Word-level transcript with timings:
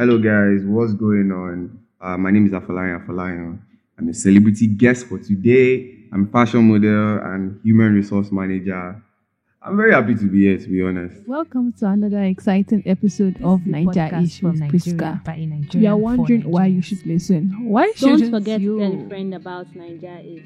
Hello, 0.00 0.16
guys. 0.16 0.64
What's 0.64 0.94
going 0.94 1.30
on? 1.30 1.78
Uh, 2.00 2.16
my 2.16 2.30
name 2.30 2.46
is 2.46 2.52
Afalayan 2.52 3.04
Afalayan. 3.04 3.60
I'm 3.98 4.08
a 4.08 4.14
celebrity 4.14 4.66
guest 4.66 5.04
for 5.06 5.18
today. 5.18 5.92
I'm 6.10 6.24
a 6.24 6.26
fashion 6.32 6.64
model 6.72 7.18
and 7.22 7.60
human 7.62 7.92
resource 7.92 8.32
manager. 8.32 8.96
I'm 9.60 9.76
very 9.76 9.92
happy 9.92 10.14
to 10.14 10.24
be 10.24 10.44
here, 10.48 10.56
to 10.56 10.68
be 10.68 10.80
honest. 10.82 11.28
Welcome 11.28 11.74
to 11.80 11.86
another 11.88 12.24
exciting 12.24 12.82
episode 12.86 13.36
of 13.44 13.62
the 13.66 13.72
Niger 13.72 13.90
podcast 13.90 14.24
Issues 14.24 14.38
from 14.38 14.58
Nigeria 14.58 15.20
Priska. 15.22 15.74
You 15.74 15.88
are 15.90 15.98
wondering 15.98 16.50
why 16.50 16.64
you 16.64 16.80
should 16.80 17.04
listen. 17.04 17.68
Why 17.68 17.92
Don't 17.98 18.16
shouldn't 18.20 18.30
forget 18.30 18.62
you? 18.62 18.78
to 18.78 18.88
tell 18.88 19.04
a 19.04 19.08
friend 19.10 19.34
about 19.34 19.66
Nigeria 19.76 20.40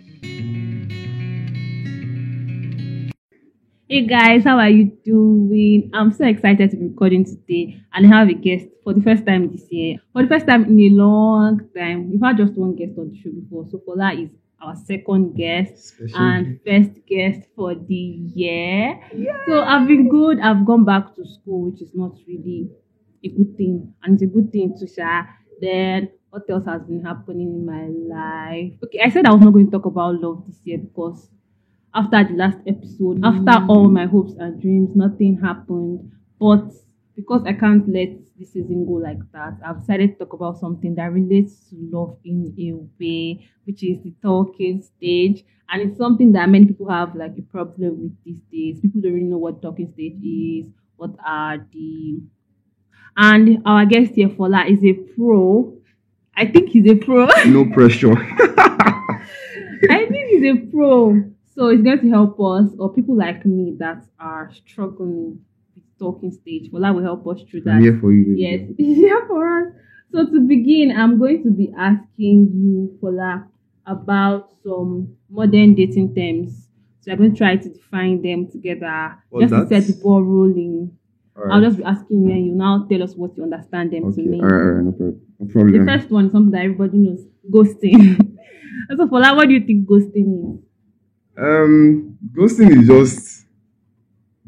Hey 3.87 4.07
guys, 4.07 4.45
how 4.45 4.59
are 4.59 4.71
you 4.71 4.97
doing? 5.05 5.91
I'm 5.93 6.11
so 6.11 6.25
excited 6.25 6.71
to 6.71 6.77
be 6.79 6.87
recording 6.87 7.23
today 7.23 7.83
and 7.93 8.07
I 8.07 8.17
have 8.19 8.31
a 8.31 8.33
guest 8.33 8.65
for 8.83 8.95
the 8.95 9.03
first 9.03 9.27
time 9.27 9.53
this 9.53 9.71
year. 9.71 9.99
For 10.15 10.23
the 10.23 10.29
first 10.29 10.47
time 10.47 10.65
in 10.65 10.81
a 10.81 10.89
long 10.89 11.69
time. 11.77 12.11
We've 12.11 12.23
had 12.23 12.39
just 12.39 12.55
one 12.55 12.77
guest 12.77 12.93
on 12.97 13.11
the 13.11 13.17
show 13.21 13.31
before. 13.31 13.67
So 13.71 13.83
Fola 13.87 14.15
is 14.19 14.31
our 14.63 14.75
second 14.75 15.37
guest 15.37 15.89
Special 15.89 16.19
and 16.19 16.61
first 16.67 16.93
guest 17.07 17.47
for 17.55 17.75
the 17.75 17.95
year. 17.95 19.01
So 19.47 19.61
I've 19.63 19.87
been 19.87 20.09
good. 20.09 20.41
I've 20.41 20.65
gone 20.65 20.87
back 20.87 21.15
to 21.17 21.27
school, 21.27 21.71
which 21.71 21.83
is 21.83 21.91
not 21.95 22.13
really 22.27 22.71
a 23.23 23.29
good 23.29 23.55
thing. 23.59 23.93
And 24.03 24.15
it's 24.15 24.23
a 24.23 24.35
good 24.35 24.51
thing 24.51 24.75
to 24.79 24.87
share. 24.87 25.29
Then 25.61 26.09
what 26.31 26.49
else 26.49 26.65
has 26.65 26.81
been 26.85 27.05
happening 27.05 27.49
in 27.49 27.67
my 27.67 27.85
life? 27.85 28.73
Okay, 28.83 29.01
I 29.05 29.11
said 29.11 29.27
I 29.27 29.33
was 29.35 29.43
not 29.43 29.53
going 29.53 29.67
to 29.67 29.73
talk 29.73 29.85
about 29.85 30.23
love 30.23 30.45
this 30.47 30.57
year 30.65 30.79
because 30.79 31.29
after 31.95 32.25
the 32.25 32.35
last 32.35 32.59
episode, 32.67 33.21
mm. 33.21 33.25
after 33.25 33.67
all 33.71 33.89
my 33.89 34.07
hopes 34.07 34.35
and 34.39 34.61
dreams, 34.61 34.91
nothing 34.95 35.41
happened. 35.41 36.11
But 36.41 36.73
because 37.17 37.43
I 37.47 37.53
can't 37.53 37.89
let 37.89 38.09
this 38.39 38.53
season 38.53 38.87
go 38.87 38.95
like 38.95 39.21
that, 39.33 39.59
I've 39.65 39.81
decided 39.81 40.13
to 40.19 40.25
talk 40.25 40.33
about 40.33 40.59
something 40.59 40.95
that 40.97 41.13
relates 41.13 41.71
to 41.71 41.77
love 41.79 42.19
in 42.25 42.55
a 42.59 42.73
way, 43.01 43.47
which 43.65 43.83
is 43.85 44.03
the 44.03 44.15
talking 44.23 44.83
stage. 44.83 45.45
And 45.71 45.83
it's 45.83 45.99
something 45.99 46.33
that 46.33 46.49
many 46.49 46.67
people 46.67 46.91
have 46.91 47.15
like 47.15 47.39
a 47.39 47.43
problem 47.43 48.03
with 48.03 48.25
these 48.25 48.41
days. 48.53 48.81
People 48.81 49.01
don't 49.01 49.15
really 49.15 49.27
know 49.27 49.39
what 49.39 49.63
talking 49.63 49.93
stage 49.93 50.23
is, 50.23 50.67
what 50.97 51.15
are 51.25 51.59
the 51.73 52.21
and 53.17 53.63
our 53.65 53.87
guest 53.87 54.13
here, 54.15 54.29
Fola, 54.29 54.69
is 54.69 54.85
a 54.85 54.93
pro. 54.93 55.77
I 56.37 56.47
think 56.47 56.71
he's 56.71 56.91
a 56.91 56.97
pro. 56.97 57.27
No 57.47 57.65
pressure. 57.67 58.17
I 59.91 60.07
think 60.11 60.31
he's 60.31 60.45
a 60.45 60.57
pro. 60.71 61.31
So 61.57 61.69
it's 61.69 61.83
going 61.83 62.01
to 62.01 62.11
help 62.11 62.41
us, 62.41 62.71
or 62.79 62.93
people 62.93 63.17
like 63.17 63.47
me 63.47 63.77
that 63.79 64.05
are 64.19 64.51
struggling 64.67 65.41
with 65.77 65.85
talking 65.99 66.33
stage. 66.33 66.69
Well, 66.73 66.83
that 66.83 66.95
will 66.95 67.03
help 67.03 67.27
us 67.29 67.43
through 67.49 67.63
that. 67.63 67.75
I'm 67.75 67.83
here 67.83 67.99
for 68.01 68.13
you. 68.13 68.35
Yes, 68.37 68.69
here 68.79 69.25
for 69.29 69.61
us. 69.61 69.73
So 70.13 70.27
to 70.27 70.41
begin, 70.41 70.93
I'm 70.97 71.19
going 71.19 71.43
to 71.45 71.51
be 71.51 71.73
asking 71.79 72.51
you, 72.55 72.99
Fola, 73.01 73.47
about 73.87 74.51
some 74.65 75.17
modern 75.31 75.75
dating 75.75 76.15
terms. 76.15 76.69
So 77.01 77.13
I'm 77.13 77.19
going 77.19 77.33
to 77.33 77.39
try 77.39 77.57
to 77.57 77.69
define 77.69 78.23
them 78.23 78.51
together, 78.51 79.17
What's 79.31 79.51
just 79.51 79.71
to 79.71 79.83
set 79.83 79.95
the 79.95 80.03
ball 80.03 80.23
rolling. 80.25 80.97
All 81.37 81.53
I'll 81.53 81.61
just 81.61 81.79
be 81.79 81.85
asking 81.85 82.25
you, 82.25 82.31
and 82.33 82.47
you 82.47 82.53
now 82.53 82.87
tell 82.91 83.03
us 83.03 83.15
what 83.15 83.37
you 83.37 83.43
understand 83.43 83.93
them 83.93 84.05
Okay. 84.07 84.23
to 84.23 84.29
mean. 84.29 84.41
All 84.41 84.49
right, 84.49 84.61
all 84.61 84.73
right. 84.73 84.85
No, 84.85 84.93
pro- 84.93 85.63
no 85.65 85.79
The 85.79 85.85
first 85.85 86.11
one 86.11 86.27
is 86.27 86.33
something 86.33 86.53
that 86.53 86.63
everybody 86.65 86.99
knows: 86.99 87.27
ghosting. 87.51 88.39
so, 88.97 89.07
Fola, 89.09 89.35
what 89.37 89.49
do 89.49 89.55
you 89.55 89.65
think 89.67 89.87
ghosting 89.89 90.55
is? 90.55 90.65
Um, 91.37 92.19
ghosting 92.33 92.71
is 92.81 92.87
just 92.87 93.47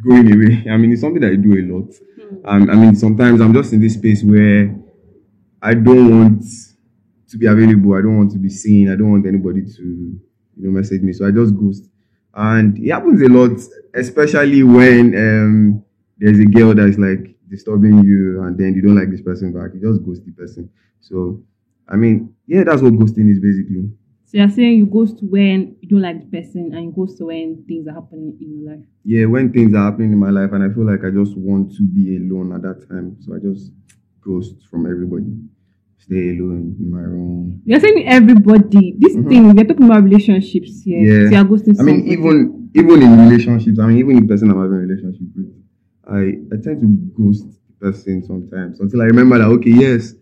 going 0.02 0.32
away. 0.32 0.64
I 0.70 0.76
mean, 0.76 0.92
it's 0.92 1.00
something 1.00 1.20
that 1.20 1.32
I 1.32 1.36
do 1.36 1.54
a 1.54 1.64
lot. 1.72 1.92
Um, 2.44 2.70
I 2.70 2.74
mean, 2.74 2.94
sometimes 2.94 3.40
I'm 3.40 3.54
just 3.54 3.72
in 3.72 3.80
this 3.80 3.94
space 3.94 4.22
where 4.22 4.74
I 5.62 5.74
don't 5.74 6.10
want 6.10 6.44
to 7.28 7.38
be 7.38 7.46
available. 7.46 7.94
I 7.94 8.02
don't 8.02 8.18
want 8.18 8.32
to 8.32 8.38
be 8.38 8.48
seen. 8.50 8.90
I 8.90 8.96
don't 8.96 9.10
want 9.10 9.26
anybody 9.26 9.62
to, 9.62 9.82
you 9.82 10.20
know, 10.56 10.70
message 10.70 11.02
me. 11.02 11.12
So 11.12 11.26
I 11.26 11.30
just 11.30 11.56
ghost. 11.56 11.84
And 12.34 12.78
it 12.78 12.90
happens 12.90 13.22
a 13.22 13.28
lot, 13.28 13.58
especially 13.94 14.62
when 14.62 15.14
um, 15.16 15.84
there's 16.18 16.38
a 16.38 16.44
girl 16.44 16.74
that's 16.74 16.98
like 16.98 17.36
disturbing 17.48 18.02
you 18.04 18.42
and 18.42 18.58
then 18.58 18.74
you 18.74 18.82
don't 18.82 18.96
like 18.96 19.10
this 19.10 19.22
person 19.22 19.52
back. 19.52 19.70
You 19.74 19.80
just 19.80 20.04
ghost 20.04 20.24
the 20.24 20.32
person. 20.32 20.70
So, 21.00 21.42
I 21.88 21.96
mean, 21.96 22.34
yeah, 22.46 22.64
that's 22.64 22.82
what 22.82 22.92
ghosting 22.94 23.30
is 23.30 23.40
basically. 23.40 23.90
So 24.26 24.38
you're 24.38 24.50
saying 24.50 24.78
you 24.78 24.86
ghost 24.86 25.18
when 25.22 25.76
you 25.80 25.88
don't 25.88 26.02
like 26.02 26.18
the 26.30 26.36
person, 26.36 26.72
and 26.74 26.84
you 26.86 26.92
ghost 26.92 27.18
when 27.20 27.64
things 27.68 27.86
are 27.86 27.94
happening 27.94 28.36
in 28.40 28.60
your 28.60 28.74
life. 28.76 28.84
yeah, 29.04 29.24
when 29.26 29.52
things 29.52 29.72
are 29.74 29.84
happening 29.90 30.12
in 30.12 30.18
my 30.18 30.30
life 30.30 30.50
and 30.52 30.62
I 30.64 30.74
feel 30.74 30.84
like 30.84 31.04
I 31.04 31.10
just 31.10 31.36
want 31.36 31.72
to 31.76 31.82
be 31.86 32.16
alone 32.16 32.52
at 32.52 32.62
that 32.62 32.88
time, 32.88 33.16
so 33.20 33.34
I 33.36 33.38
just 33.38 33.72
ghost 34.20 34.56
from 34.68 34.86
everybody, 34.90 35.30
stay 35.98 36.30
alone 36.36 36.74
in 36.80 36.90
my 36.90 37.00
room. 37.00 37.62
You're 37.64 37.78
saying 37.78 38.02
everybody. 38.08 38.96
This 38.98 39.14
Mhm. 39.16 39.28
thing 39.28 39.54
we're 39.54 39.64
talking 39.64 39.86
about 39.86 40.02
relationships 40.02 40.82
here. 40.82 41.02
Yeah. 41.06 41.28
So 41.30 41.34
you're 41.36 41.44
ghosting. 41.44 41.80
I 41.80 41.82
mean, 41.84 41.98
somebody. 42.00 42.12
even 42.12 42.70
even 42.74 43.02
in 43.02 43.18
relationships, 43.28 43.78
I 43.78 43.86
mean, 43.86 43.98
even 43.98 44.16
the 44.20 44.26
person 44.26 44.50
I'm 44.50 44.58
having 44.58 44.74
a 44.74 44.80
relationship 44.88 45.28
with, 45.36 45.54
I 46.04 46.22
I 46.52 46.56
tend 46.64 46.80
to 46.82 46.88
ghost 47.14 47.46
the 47.68 47.74
person 47.86 48.22
sometimes 48.24 48.80
until 48.80 49.02
I 49.02 49.06
remember 49.06 49.38
that 49.38 49.46
okay, 49.62 49.70
yes, 49.70 50.14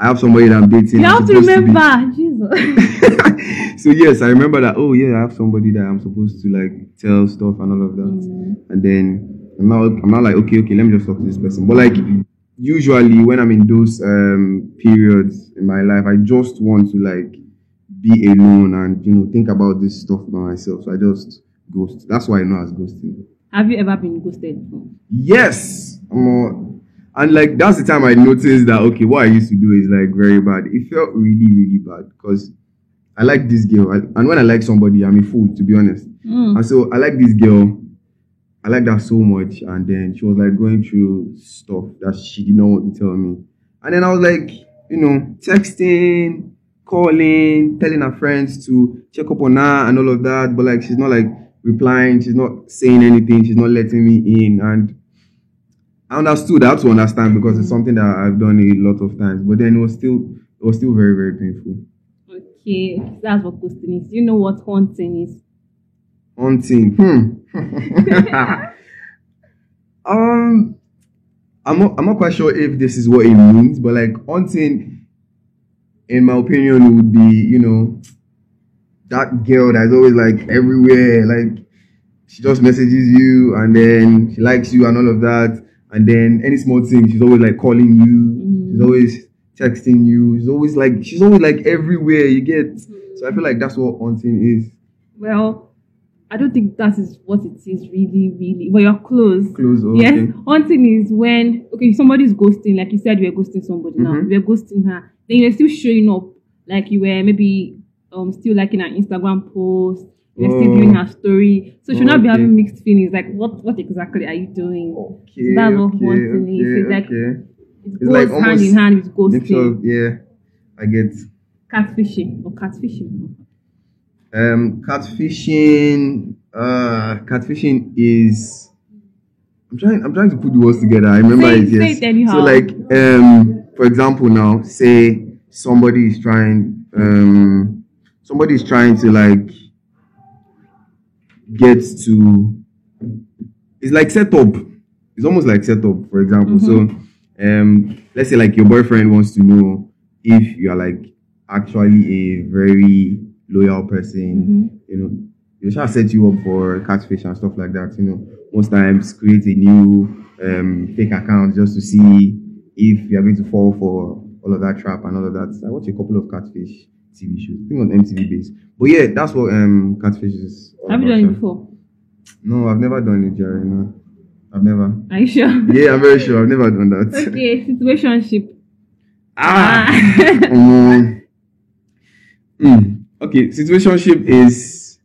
I 0.00 0.06
have 0.06 0.20
somebody 0.20 0.48
that 0.48 0.62
I'm 0.62 0.68
dating. 0.68 1.00
you 1.00 1.06
I'm 1.06 1.18
have 1.18 1.26
to 1.26 1.34
remember, 1.34 2.12
Jesus. 2.14 3.82
so 3.82 3.90
yes, 3.90 4.22
I 4.22 4.28
remember 4.28 4.60
that. 4.60 4.76
Oh 4.76 4.92
yeah, 4.92 5.16
I 5.16 5.20
have 5.22 5.32
somebody 5.32 5.72
that 5.72 5.80
I'm 5.80 6.00
supposed 6.00 6.40
to 6.42 6.48
like 6.48 6.96
tell 6.98 7.26
stuff 7.26 7.58
and 7.58 7.72
all 7.72 7.90
of 7.90 7.96
that. 7.96 8.02
Mm. 8.02 8.70
And 8.70 8.82
then 8.82 9.56
I'm 9.58 9.68
not, 9.68 9.82
I'm 10.02 10.10
now 10.10 10.20
like 10.20 10.36
okay, 10.36 10.60
okay, 10.60 10.74
let 10.74 10.84
me 10.84 10.96
just 10.96 11.06
talk 11.06 11.18
to 11.18 11.24
this 11.24 11.36
person. 11.36 11.66
But 11.66 11.78
like 11.78 11.96
usually 12.56 13.24
when 13.24 13.40
I'm 13.40 13.50
in 13.50 13.66
those 13.66 14.00
um 14.00 14.72
periods 14.78 15.50
in 15.56 15.66
my 15.66 15.82
life, 15.82 16.06
I 16.06 16.14
just 16.22 16.62
want 16.62 16.92
to 16.92 16.98
like 16.98 17.34
be 18.00 18.26
alone 18.26 18.74
and 18.74 19.04
you 19.04 19.14
know 19.14 19.32
think 19.32 19.48
about 19.48 19.80
this 19.80 20.00
stuff 20.00 20.20
by 20.28 20.38
myself. 20.38 20.84
So 20.84 20.92
I 20.92 20.96
just 20.96 21.42
ghost. 21.72 22.06
That's 22.08 22.28
why 22.28 22.40
I 22.40 22.42
know 22.42 22.62
as 22.62 22.72
ghosting. 22.72 23.26
Have 23.52 23.68
you 23.70 23.78
ever 23.78 23.96
been 23.96 24.20
ghosted 24.20 24.70
before? 24.70 24.86
Yes. 25.10 25.98
Um, 26.12 26.82
and 27.18 27.32
like 27.32 27.58
that's 27.58 27.78
the 27.78 27.84
time 27.84 28.04
I 28.04 28.14
noticed 28.14 28.66
that 28.66 28.80
okay, 28.80 29.04
what 29.04 29.22
I 29.22 29.26
used 29.26 29.50
to 29.50 29.56
do 29.56 29.72
is 29.72 29.88
like 29.90 30.14
very 30.16 30.40
bad. 30.40 30.64
It 30.72 30.88
felt 30.88 31.10
really, 31.14 31.46
really 31.50 31.78
bad 31.78 32.08
because 32.10 32.50
I 33.16 33.24
like 33.24 33.48
this 33.48 33.64
girl, 33.64 33.92
I- 33.92 34.06
and 34.18 34.28
when 34.28 34.38
I 34.38 34.42
like 34.42 34.62
somebody, 34.62 35.04
I'm 35.04 35.18
a 35.18 35.22
fool 35.22 35.48
to 35.56 35.62
be 35.64 35.74
honest. 35.74 36.06
Mm. 36.24 36.56
And 36.56 36.66
so 36.66 36.90
I 36.92 36.96
like 36.96 37.18
this 37.18 37.32
girl. 37.34 37.80
I 38.64 38.68
like 38.68 38.84
that 38.84 39.00
so 39.02 39.14
much. 39.18 39.62
And 39.62 39.86
then 39.86 40.14
she 40.16 40.24
was 40.24 40.36
like 40.36 40.56
going 40.56 40.82
through 40.84 41.36
stuff 41.38 41.84
that 42.00 42.16
she 42.16 42.44
did 42.44 42.54
not 42.56 42.66
want 42.66 42.94
to 42.94 42.98
tell 43.00 43.08
me. 43.16 43.42
And 43.82 43.94
then 43.94 44.04
I 44.04 44.12
was 44.12 44.20
like, 44.20 44.50
you 44.90 44.96
know, 44.98 45.34
texting, 45.40 46.52
calling, 46.84 47.78
telling 47.78 48.00
her 48.00 48.12
friends 48.12 48.66
to 48.66 49.02
check 49.12 49.30
up 49.30 49.40
on 49.40 49.56
her 49.56 49.88
and 49.88 49.98
all 49.98 50.08
of 50.08 50.22
that. 50.24 50.54
But 50.56 50.66
like 50.66 50.82
she's 50.82 50.98
not 50.98 51.10
like 51.10 51.26
replying, 51.62 52.20
she's 52.20 52.34
not 52.34 52.70
saying 52.70 53.02
anything, 53.02 53.44
she's 53.44 53.56
not 53.56 53.70
letting 53.70 54.04
me 54.04 54.16
in. 54.46 54.60
And 54.60 55.00
I 56.10 56.18
understood, 56.18 56.64
I 56.64 56.70
had 56.70 56.78
to 56.80 56.90
understand 56.90 57.34
because 57.34 57.58
it's 57.58 57.68
something 57.68 57.94
that 57.96 58.04
I've 58.04 58.38
done 58.38 58.58
a 58.58 58.88
lot 58.88 59.02
of 59.04 59.18
times. 59.18 59.42
But 59.42 59.58
then 59.58 59.76
it 59.76 59.80
was 59.80 59.94
still 59.94 60.20
it 60.60 60.64
was 60.64 60.76
still 60.76 60.94
very, 60.94 61.14
very 61.14 61.34
painful. 61.38 61.76
Okay, 62.30 63.00
that's 63.22 63.44
what 63.44 63.60
ghosting 63.60 64.02
is. 64.02 64.10
You 64.10 64.22
know 64.22 64.36
what 64.36 64.60
haunting 64.60 65.22
is? 65.22 65.40
Haunting. 66.36 66.96
Hmm. 66.96 67.54
um, 70.04 70.76
I'm 71.64 71.78
not. 71.78 71.94
I'm 71.98 72.06
not 72.06 72.16
quite 72.16 72.34
sure 72.34 72.56
if 72.56 72.78
this 72.78 72.96
is 72.96 73.08
what 73.08 73.26
it 73.26 73.34
means, 73.34 73.78
but 73.78 73.94
like 73.94 74.24
haunting, 74.26 75.06
in 76.08 76.24
my 76.24 76.36
opinion, 76.36 76.96
would 76.96 77.12
be 77.12 77.36
you 77.36 77.58
know 77.58 78.00
that 79.08 79.44
girl 79.44 79.72
that's 79.72 79.92
always 79.92 80.14
like 80.14 80.48
everywhere. 80.48 81.26
Like 81.26 81.64
she 82.26 82.42
just 82.42 82.62
messages 82.62 83.08
you 83.08 83.54
and 83.56 83.74
then 83.74 84.34
she 84.34 84.40
likes 84.40 84.72
you 84.72 84.86
and 84.86 84.96
all 84.96 85.08
of 85.08 85.20
that, 85.20 85.64
and 85.92 86.06
then 86.08 86.42
any 86.44 86.56
small 86.56 86.84
thing, 86.84 87.10
she's 87.10 87.22
always 87.22 87.40
like 87.40 87.56
calling 87.58 87.94
you. 87.96 88.70
She's 88.72 88.80
Mm. 88.80 88.84
always 88.84 89.26
texting 89.58 90.06
you. 90.06 90.38
She's 90.38 90.48
always 90.48 90.76
like 90.76 91.02
she's 91.04 91.22
always 91.22 91.40
like 91.40 91.66
everywhere. 91.66 92.26
You 92.26 92.40
get. 92.42 92.78
So 93.16 93.26
I 93.26 93.32
feel 93.32 93.42
like 93.42 93.58
that's 93.58 93.76
what 93.76 93.98
haunting 93.98 94.42
is. 94.46 94.70
Well, 95.18 95.72
I 96.30 96.36
don't 96.36 96.52
think 96.52 96.76
that 96.76 96.98
is 96.98 97.18
what 97.24 97.40
it 97.44 97.56
is 97.66 97.88
really, 97.88 98.34
really. 98.38 98.68
Well, 98.70 98.82
you're 98.82 98.98
close. 98.98 99.46
Close. 99.54 99.82
oh, 99.84 99.94
Yes, 99.94 100.12
okay. 100.12 100.32
haunting 100.46 101.02
is 101.04 101.10
when 101.12 101.66
okay 101.74 101.92
somebody's 101.92 102.34
ghosting, 102.34 102.76
like 102.76 102.92
you 102.92 102.98
said, 102.98 103.18
you 103.18 103.32
were 103.32 103.42
ghosting 103.42 103.64
somebody 103.64 103.98
now. 103.98 104.12
Mhm. 104.14 104.30
You 104.30 104.40
were 104.40 104.46
ghosting 104.56 104.84
her. 104.84 105.10
Then 105.28 105.38
you're 105.38 105.52
still 105.52 105.68
showing 105.68 106.08
up, 106.10 106.28
like 106.68 106.90
you 106.90 107.00
were 107.00 107.22
maybe 107.24 107.78
um 108.12 108.32
still 108.32 108.54
liking 108.54 108.80
her 108.80 108.88
Instagram 108.88 109.52
post. 109.52 110.06
You're 110.38 110.50
still 110.50 110.70
Oh. 110.70 110.74
viewing 110.76 110.94
her 110.94 111.06
story. 111.08 111.78
So 111.82 111.92
she 111.92 111.98
should 111.98 112.06
not 112.06 112.22
be 112.22 112.28
having 112.28 112.54
mixed 112.54 112.84
feelings. 112.84 113.12
Like 113.12 113.32
what 113.34 113.64
what 113.64 113.78
exactly 113.78 114.24
are 114.26 114.34
you 114.34 114.46
doing? 114.46 114.94
Okay, 114.96 115.54
That's 115.54 115.74
what 115.76 115.94
okay, 115.94 116.04
haunting 116.04 116.48
is. 116.48 116.60
okay, 116.60 116.80
It's 116.80 116.90
like- 116.90 117.04
okay. 117.06 117.42
It 117.84 117.92
It's 117.94 118.04
goes 118.04 118.08
like 118.30 118.44
hand 118.44 118.60
in 118.60 118.74
hand 118.74 118.96
with 119.04 119.14
ghosting. 119.16 119.78
Of, 119.78 119.84
yeah, 119.84 120.10
I 120.78 120.86
get. 120.86 121.12
Catfishing 121.72 122.44
or 122.44 122.52
catfishing. 122.52 123.34
Um, 124.32 124.82
catfishing. 124.86 126.34
Uh, 126.52 127.18
catfishing 127.24 127.92
is. 127.96 128.70
I'm 129.70 129.78
trying. 129.78 130.02
I'm 130.04 130.14
trying 130.14 130.30
to 130.30 130.36
put 130.36 130.52
the 130.52 130.58
words 130.60 130.80
together. 130.80 131.08
I 131.08 131.18
remember 131.18 131.46
Say 131.46 131.60
it. 131.60 131.68
Yes. 131.70 131.98
it. 132.02 132.28
So 132.28 132.38
like, 132.38 132.70
um, 132.92 133.64
for 133.76 133.84
example, 133.86 134.28
now 134.28 134.62
say 134.62 135.26
somebody 135.50 136.06
is 136.08 136.20
trying, 136.20 136.84
um, 136.96 137.84
somebody 138.22 138.54
is 138.54 138.64
trying 138.64 138.96
to 138.98 139.10
like 139.12 139.50
get 141.56 141.80
to. 142.04 142.54
It's 143.80 143.92
like 143.92 144.10
setup. 144.10 144.54
It's 145.16 145.24
almost 145.24 145.46
like 145.46 145.64
setup. 145.64 146.10
For 146.10 146.20
example, 146.20 146.58
so 146.60 146.88
um, 147.40 148.04
let's 148.14 148.30
say 148.30 148.36
like 148.36 148.56
your 148.56 148.66
boyfriend 148.66 149.10
wants 149.10 149.34
to 149.34 149.42
know 149.42 149.90
if 150.24 150.56
you 150.56 150.70
are 150.70 150.76
like 150.76 151.14
actually 151.48 152.04
a 152.12 152.42
very 152.50 153.18
loyal 153.48 153.86
person. 153.86 154.80
You 154.88 154.96
know, 154.96 155.10
they 155.62 155.70
shall 155.70 155.88
set 155.88 156.12
you 156.12 156.28
up 156.28 156.44
for 156.44 156.80
catfish 156.80 157.24
and 157.24 157.36
stuff 157.36 157.52
like 157.56 157.72
that. 157.72 157.94
You 157.98 158.04
know, 158.04 158.26
most 158.52 158.70
times 158.70 159.12
create 159.12 159.44
a 159.46 159.54
new 159.54 160.26
um, 160.42 160.94
fake 160.96 161.12
account 161.12 161.54
just 161.54 161.74
to 161.74 161.80
see 161.80 162.38
if 162.76 163.10
you 163.10 163.18
are 163.18 163.22
going 163.22 163.36
to 163.36 163.50
fall 163.50 163.74
for 163.78 164.22
all 164.42 164.54
of 164.54 164.60
that 164.60 164.78
trap 164.78 165.04
and 165.04 165.16
all 165.16 165.26
of 165.26 165.32
that. 165.34 165.62
I 165.66 165.70
watch 165.70 165.88
a 165.88 165.92
couple 165.92 166.16
of 166.16 166.30
catfish 166.30 166.86
TV 167.18 167.38
shows, 167.38 167.56
I 167.64 167.68
think 167.68 167.80
on 167.80 167.90
MTV 167.90 168.30
base. 168.30 168.50
But 168.78 168.86
yeah, 168.90 169.06
that's 169.14 169.32
what 169.34 169.52
um 169.52 169.98
catfish 170.02 170.32
is. 170.34 170.74
all 170.82 170.90
Have 170.90 171.00
you 171.02 171.06
about, 171.08 171.16
done 171.20 171.24
it 171.30 171.32
before? 171.34 171.68
No, 172.42 172.68
I've 172.68 172.78
never 172.78 173.00
done 173.00 173.24
it, 173.24 173.36
Jerry. 173.38 173.64
No, 173.64 173.92
I've 174.52 174.62
never. 174.62 174.94
Are 175.10 175.18
you 175.18 175.26
sure? 175.26 175.48
Yeah, 175.74 175.94
I'm 175.94 176.00
very 176.00 176.18
sure. 176.18 176.42
I've 176.42 176.48
never 176.48 176.70
done 176.70 176.90
that. 176.90 177.28
Okay, 177.28 177.64
situationship. 177.66 178.54
Ah. 179.36 179.86
Um, 180.50 181.22
mm, 182.60 183.04
okay, 183.20 183.48
situationship 183.48 184.24
is 184.24 184.98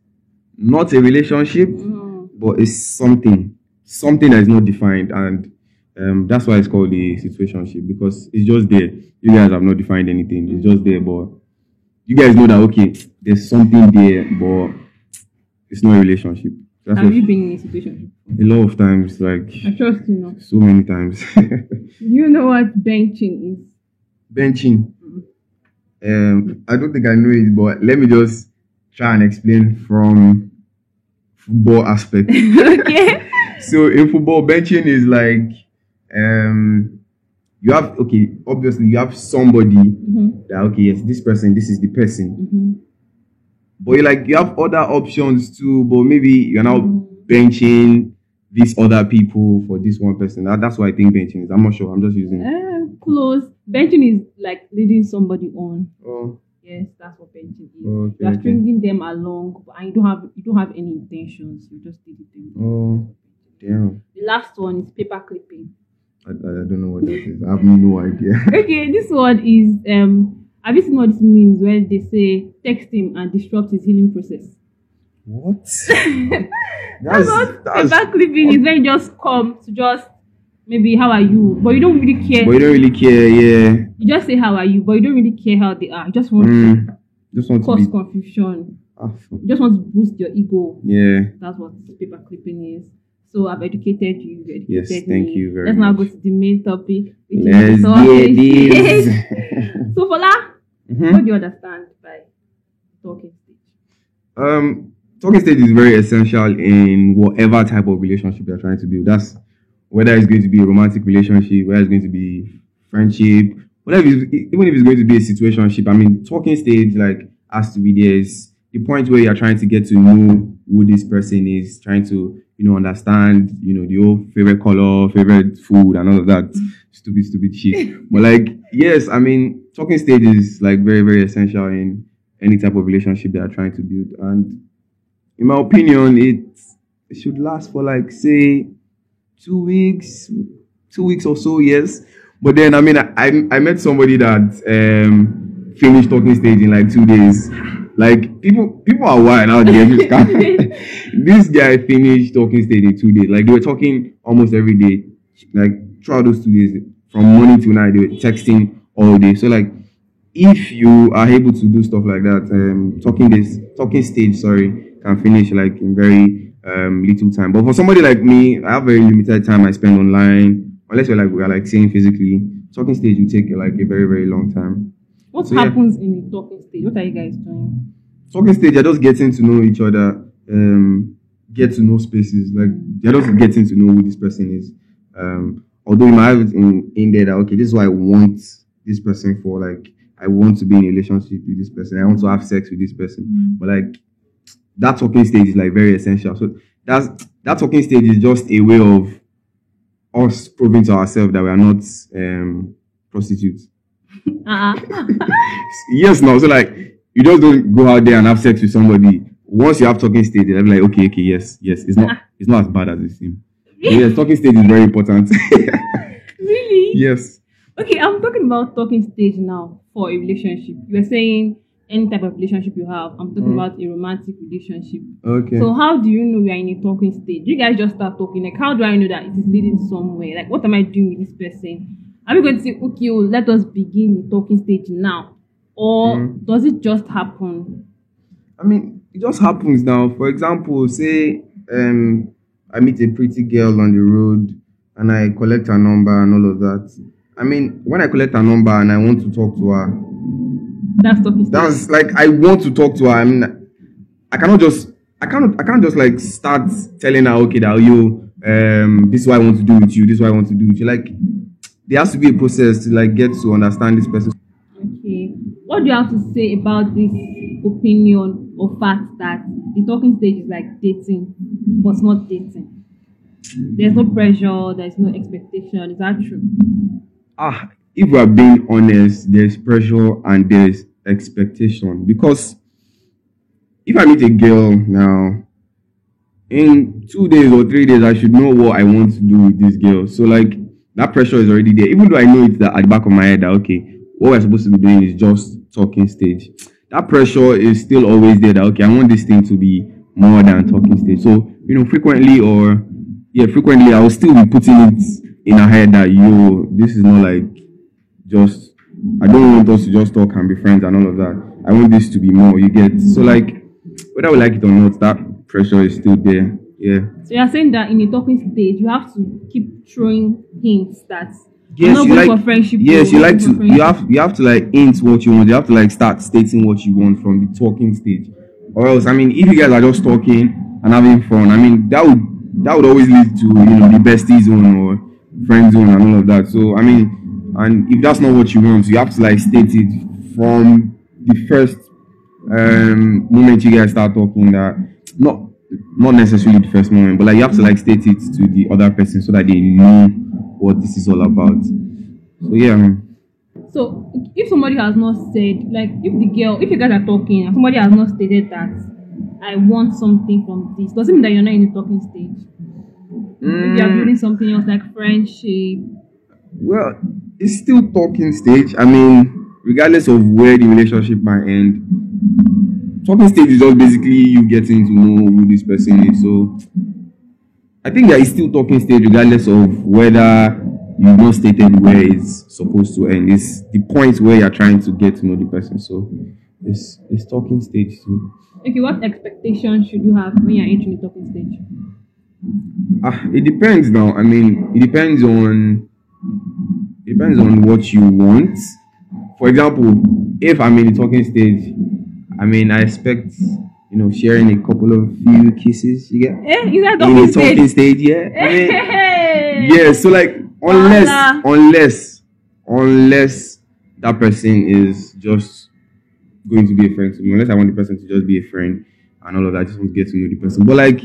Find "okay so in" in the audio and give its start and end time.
32.30-34.12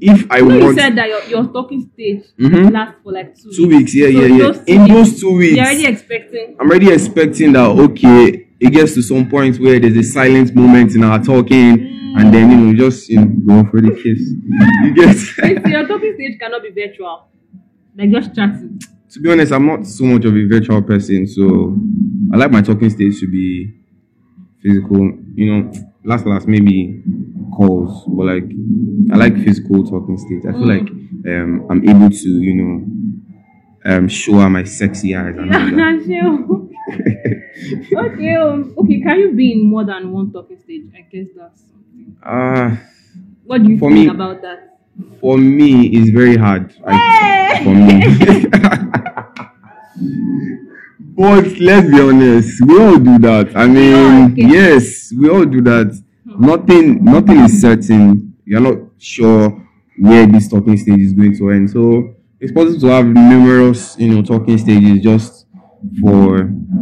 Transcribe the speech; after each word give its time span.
if 0.00 0.30
I 0.30 0.38
You, 0.38 0.48
know 0.48 0.58
you 0.70 0.74
said 0.74 0.94
that 0.96 1.08
your, 1.08 1.22
your 1.24 1.44
talking 1.52 1.90
stage 1.92 2.22
Mhm. 2.38 2.70
lasts 2.72 2.96
for 3.02 3.12
like 3.12 3.34
two, 3.36 3.50
two 3.52 3.68
weeks, 3.68 3.94
yeah, 3.94 4.06
So 4.06 4.10
yeah, 4.12 4.26
yeah. 4.26 4.62
In 4.66 4.82
weeks, 4.82 4.92
those 4.94 5.20
two 5.20 5.36
weeks, 5.36 5.56
You're 5.56 5.64
already 5.64 5.86
expecting. 5.86 6.56
I'm 6.60 6.68
already 6.70 6.92
expecting 6.92 7.52
that 7.54 7.66
okay, 7.70 8.47
it 8.60 8.70
gets 8.70 8.94
to 8.94 9.02
some 9.02 9.28
point 9.28 9.58
where 9.60 9.78
there's 9.78 9.96
a 9.96 10.02
silent 10.02 10.54
moment 10.54 10.94
in 10.94 11.04
our 11.04 11.22
talking, 11.22 12.14
and 12.16 12.32
then 12.34 12.50
you 12.50 12.56
know, 12.56 12.74
just 12.74 13.08
you 13.08 13.20
know, 13.24 13.62
go 13.64 13.70
for 13.70 13.80
the 13.80 13.90
kiss. 13.92 14.20
You 14.84 14.94
get 14.94 15.16
So 15.64 15.68
your 15.68 15.86
talking 15.86 16.14
stage 16.14 16.38
cannot 16.38 16.62
be 16.62 16.70
virtual. 16.70 17.28
Like 17.96 18.10
just 18.10 18.34
chatting. 18.34 18.80
to 19.10 19.20
be 19.20 19.30
honest, 19.30 19.52
I'm 19.52 19.66
not 19.66 19.86
so 19.86 20.04
much 20.04 20.24
of 20.24 20.36
a 20.36 20.44
virtual 20.46 20.82
person, 20.82 21.26
so 21.26 21.76
I 22.32 22.36
like 22.36 22.50
my 22.50 22.62
talking 22.62 22.90
stage 22.90 23.18
to 23.20 23.28
be 23.30 23.74
physical. 24.62 25.12
You 25.34 25.46
know, 25.62 25.72
last 26.04 26.26
last 26.26 26.46
maybe 26.48 27.02
calls, 27.56 28.04
but 28.06 28.26
like 28.26 28.44
I 29.12 29.16
like 29.16 29.34
physical 29.44 29.84
talking 29.84 30.18
stage. 30.18 30.42
I 30.48 30.52
feel 30.52 30.62
Mm. 30.62 30.78
like 30.78 30.88
um 31.32 31.66
I'm 31.70 31.88
able 31.88 32.10
to 32.10 32.28
you 32.28 32.54
know 32.54 32.86
um 33.84 34.08
show 34.08 34.34
her 34.38 34.50
my 34.50 34.64
sexy 34.64 35.14
eyes 35.16 35.34
and 35.36 35.54
all 35.54 35.60
that. 35.70 36.67
Okay, 37.92 38.34
um, 38.36 38.74
okay. 38.78 39.00
Can 39.00 39.18
you 39.18 39.32
be 39.32 39.52
in 39.52 39.64
more 39.68 39.84
than 39.84 40.12
one 40.12 40.32
talking 40.32 40.58
stage? 40.58 40.84
I 40.96 41.00
guess 41.02 41.26
that's 41.36 41.60
something. 41.62 42.16
Ah. 42.22 42.80
What 43.44 43.62
do 43.62 43.70
you 43.70 43.78
think 43.78 43.92
me- 43.92 44.08
about 44.08 44.42
that? 44.42 44.64
for 45.20 45.38
me 45.38 45.86
it's 45.96 46.10
very 46.10 46.36
hard 46.36 46.74
like, 46.80 47.62
for 47.62 47.72
me 47.72 48.02
but 51.16 51.58
let's 51.58 51.88
be 51.90 52.00
honest 52.00 52.60
we 52.66 52.80
all 52.80 52.98
do 52.98 53.18
that 53.18 53.50
i 53.56 53.66
mean 53.66 53.94
Oh, 53.94 54.32
okay. 54.32 54.42
yes 54.46 55.12
we 55.16 55.28
all 55.28 55.44
do 55.44 55.60
that 55.62 55.96
nothing 56.24 57.04
nothing 57.04 57.38
is 57.40 57.60
certain 57.60 58.36
you're 58.44 58.60
not 58.60 58.78
sure 58.98 59.50
where 59.98 60.26
this 60.26 60.48
talking 60.48 60.76
stage 60.76 61.00
is 61.00 61.12
going 61.12 61.36
to 61.36 61.50
end 61.50 61.70
so 61.70 62.14
it's 62.40 62.52
possible 62.52 62.80
to 62.80 62.86
have 62.88 63.06
numerous 63.06 63.96
you 63.98 64.14
know 64.14 64.22
talking 64.22 64.58
stages 64.58 65.02
just 65.02 65.37
for 66.00 66.40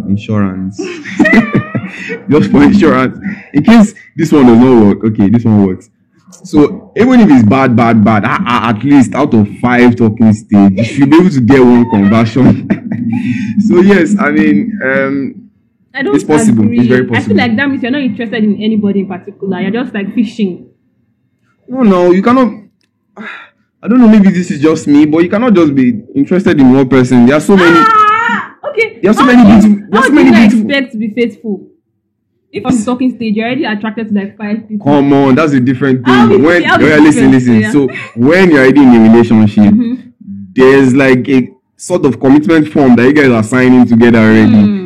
insurance 0.08 0.76
just 2.30 2.50
for 2.50 2.62
insurance 2.62 3.18
in 3.52 3.62
case 3.62 3.94
this 4.16 4.32
one 4.32 4.46
does 4.46 4.58
not 4.58 4.84
work 4.84 5.04
okay 5.04 5.28
this 5.28 5.44
one 5.44 5.66
works 5.66 5.90
so 6.44 6.92
even 6.96 7.20
if 7.20 7.30
it's 7.30 7.48
bad, 7.48 7.76
bad, 7.76 8.04
bad, 8.04 8.24
at 8.24 8.82
least 8.82 9.14
out 9.14 9.32
of 9.32 9.48
five 9.58 9.96
talking 9.96 10.32
stage, 10.32 10.72
you 10.72 10.84
should 10.84 11.10
be 11.10 11.16
able 11.16 11.30
to 11.30 11.40
get 11.40 11.60
one 11.60 11.88
conversion. 11.88 12.68
so 13.68 13.80
yes, 13.80 14.16
I 14.18 14.30
mean, 14.30 14.78
um, 14.84 15.50
I 15.94 16.02
don't 16.02 16.14
It's 16.14 16.24
possible. 16.24 16.64
Agree. 16.64 16.80
It's 16.80 16.88
very 16.88 17.06
possible. 17.06 17.16
I 17.16 17.26
feel 17.26 17.36
like 17.36 17.56
that 17.56 17.68
means 17.68 17.82
you're 17.82 17.92
not 17.92 18.00
interested 18.00 18.42
in 18.42 18.60
anybody 18.60 19.00
in 19.00 19.08
particular. 19.08 19.60
You're 19.60 19.70
just 19.70 19.94
like 19.94 20.14
fishing. 20.14 20.70
no, 21.68 21.82
no, 21.82 22.10
you 22.10 22.22
cannot. 22.22 22.52
I 23.82 23.88
don't 23.88 24.00
know. 24.00 24.08
Maybe 24.08 24.30
this 24.30 24.50
is 24.50 24.60
just 24.60 24.88
me, 24.88 25.06
but 25.06 25.18
you 25.18 25.30
cannot 25.30 25.54
just 25.54 25.74
be 25.74 26.02
interested 26.14 26.58
in 26.58 26.72
one 26.72 26.88
person. 26.88 27.26
There 27.26 27.36
are 27.36 27.40
so 27.40 27.56
many. 27.56 27.78
Ah. 27.78 28.05
There 29.02 29.10
are 29.10 29.14
so 29.14 29.20
How 29.24 29.26
many 29.26 29.40
you- 29.42 29.60
beautiful- 29.60 29.90
there 29.90 29.98
are 29.98 30.02
How 30.02 30.08
so 30.08 30.14
many 30.14 30.30
beautiful- 30.30 30.60
expect 30.70 30.92
to 30.92 30.98
be 30.98 31.08
faithful? 31.10 31.68
If 32.52 32.64
on 32.64 32.76
the 32.76 32.84
talking 32.84 33.14
stage, 33.16 33.34
you're 33.36 33.44
already 33.46 33.64
attracted 33.64 34.08
to 34.08 34.14
like 34.14 34.36
five 34.38 34.68
people. 34.68 34.86
Come 34.86 35.12
on, 35.12 35.34
that's 35.34 35.52
a 35.52 35.60
different 35.60 36.04
thing. 36.06 36.28
be- 36.28 36.36
When 36.36 36.62
yeah, 36.62 36.76
listen, 36.98 37.30
listen. 37.30 37.60
yeah. 37.60 37.70
So 37.72 37.88
when 38.14 38.50
you're 38.50 38.60
already 38.60 38.80
in 38.82 38.88
a 38.94 39.00
relationship, 39.10 39.64
Mhm. 39.74 40.12
there's 40.54 40.94
like 40.94 41.28
a 41.28 41.50
sort 41.76 42.06
of 42.06 42.18
commitment 42.18 42.68
form 42.68 42.96
that 42.96 43.04
you 43.06 43.12
guys 43.12 43.28
are 43.30 43.42
signing 43.42 43.84
together 43.86 44.18
already. 44.18 44.52
Hmm. 44.62 44.76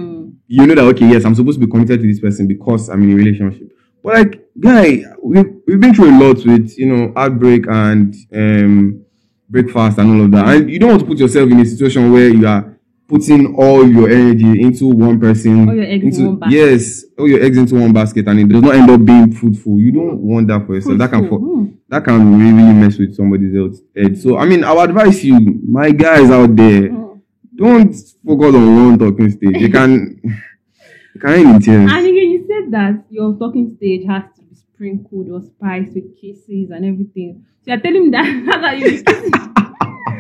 you 0.53 0.67
know 0.67 0.75
that 0.75 0.83
okay, 0.85 1.09
yes, 1.09 1.25
I'm 1.25 1.37
supposed 1.37 1.61
to 1.61 1.65
be 1.67 1.71
committed 1.71 2.01
to 2.01 2.07
this 2.09 2.19
person 2.19 2.49
because 2.49 2.89
I'm 2.89 3.01
in 3.05 3.13
a 3.13 3.15
relationship. 3.15 3.71
But 4.03 4.15
like, 4.15 4.45
guy, 4.59 5.05
we've 5.23 5.45
we've 5.65 5.79
been 5.79 5.95
through 5.95 6.11
a 6.11 6.17
lot 6.19 6.45
with 6.45 6.77
you 6.77 6.87
know 6.87 7.13
heartbreak 7.15 7.67
and 7.69 8.13
um 8.35 9.01
breakfast 9.49 9.99
and 9.99 10.11
all 10.11 10.25
of 10.25 10.31
that, 10.33 10.49
and 10.57 10.69
you 10.69 10.81
don't 10.81 10.89
want 10.91 11.01
to 11.03 11.07
put 11.07 11.19
yourself 11.19 11.49
in 11.53 11.61
a 11.61 11.65
situation 11.65 12.11
where 12.11 12.29
you 12.29 12.45
are 12.49 12.70
putting 13.11 13.57
all 13.57 13.87
your 13.87 14.09
energy 14.09 14.63
into 14.63 14.87
one 14.87 15.19
person. 15.19 15.69
All 15.69 15.75
your 15.75 15.85
eggs 15.85 16.17
in 16.17 16.27
one 16.27 16.37
basket. 16.37 16.57
Yes, 16.57 17.05
all 17.19 17.29
your 17.29 17.43
eggs 17.43 17.59
into 17.59 17.75
one 17.75 17.93
basket, 17.93 18.29
and 18.29 18.39
it 18.39 18.49
does 18.49 18.63
not 18.63 18.75
end 18.77 18.89
up 18.89 19.05
being 19.05 19.33
fruitful. 19.33 19.81
You 19.81 19.91
don't 19.91 20.19
want 20.21 20.47
that 20.47 20.65
for 20.65 20.77
yourself. 20.77 20.97
That 20.97 21.11
can 21.11 21.29
for, 21.29 21.39
hmm. 21.41 21.67
that 21.89 22.05
can 22.05 22.39
really, 22.39 22.73
mess 22.73 22.97
with 22.99 23.17
somebody's 23.17 23.55
else 23.57 23.81
head. 23.97 24.17
So 24.17 24.39
I 24.39 24.47
mean, 24.47 24.63
I 24.63 24.73
would 24.73 24.91
advise 24.91 25.25
you, 25.25 25.61
my 25.69 25.91
guys 25.91 26.31
out 26.31 26.55
there, 26.55 26.89
Hmm. 26.89 27.19
don't 27.57 27.93
focus 28.25 28.55
on 28.55 28.77
one 28.77 28.99
talking 28.99 29.31
stage. 29.33 29.57
You 29.57 29.71
can, 29.71 30.21
you 31.15 31.21
can. 31.21 31.47
And 31.47 32.07
again, 32.07 32.31
you 32.31 32.47
said 32.47 32.71
that 32.71 33.05
your 33.11 33.35
talking 33.35 33.75
stage 33.77 34.07
has 34.07 34.23
to 34.37 34.43
be 34.43 34.55
sprinkled 34.55 35.29
or 35.31 35.43
spiced 35.43 35.95
with 35.95 36.17
kisses 36.21 36.71
and 36.71 36.85
everything. 36.85 37.45
So 37.65 37.73
you're 37.73 37.81
telling 37.81 38.05
me 38.05 38.11
that 38.11 38.45
that's 38.47 38.65
how 38.65 38.73
you 38.73 38.85
be 38.85 39.03
kissing. 39.03 39.33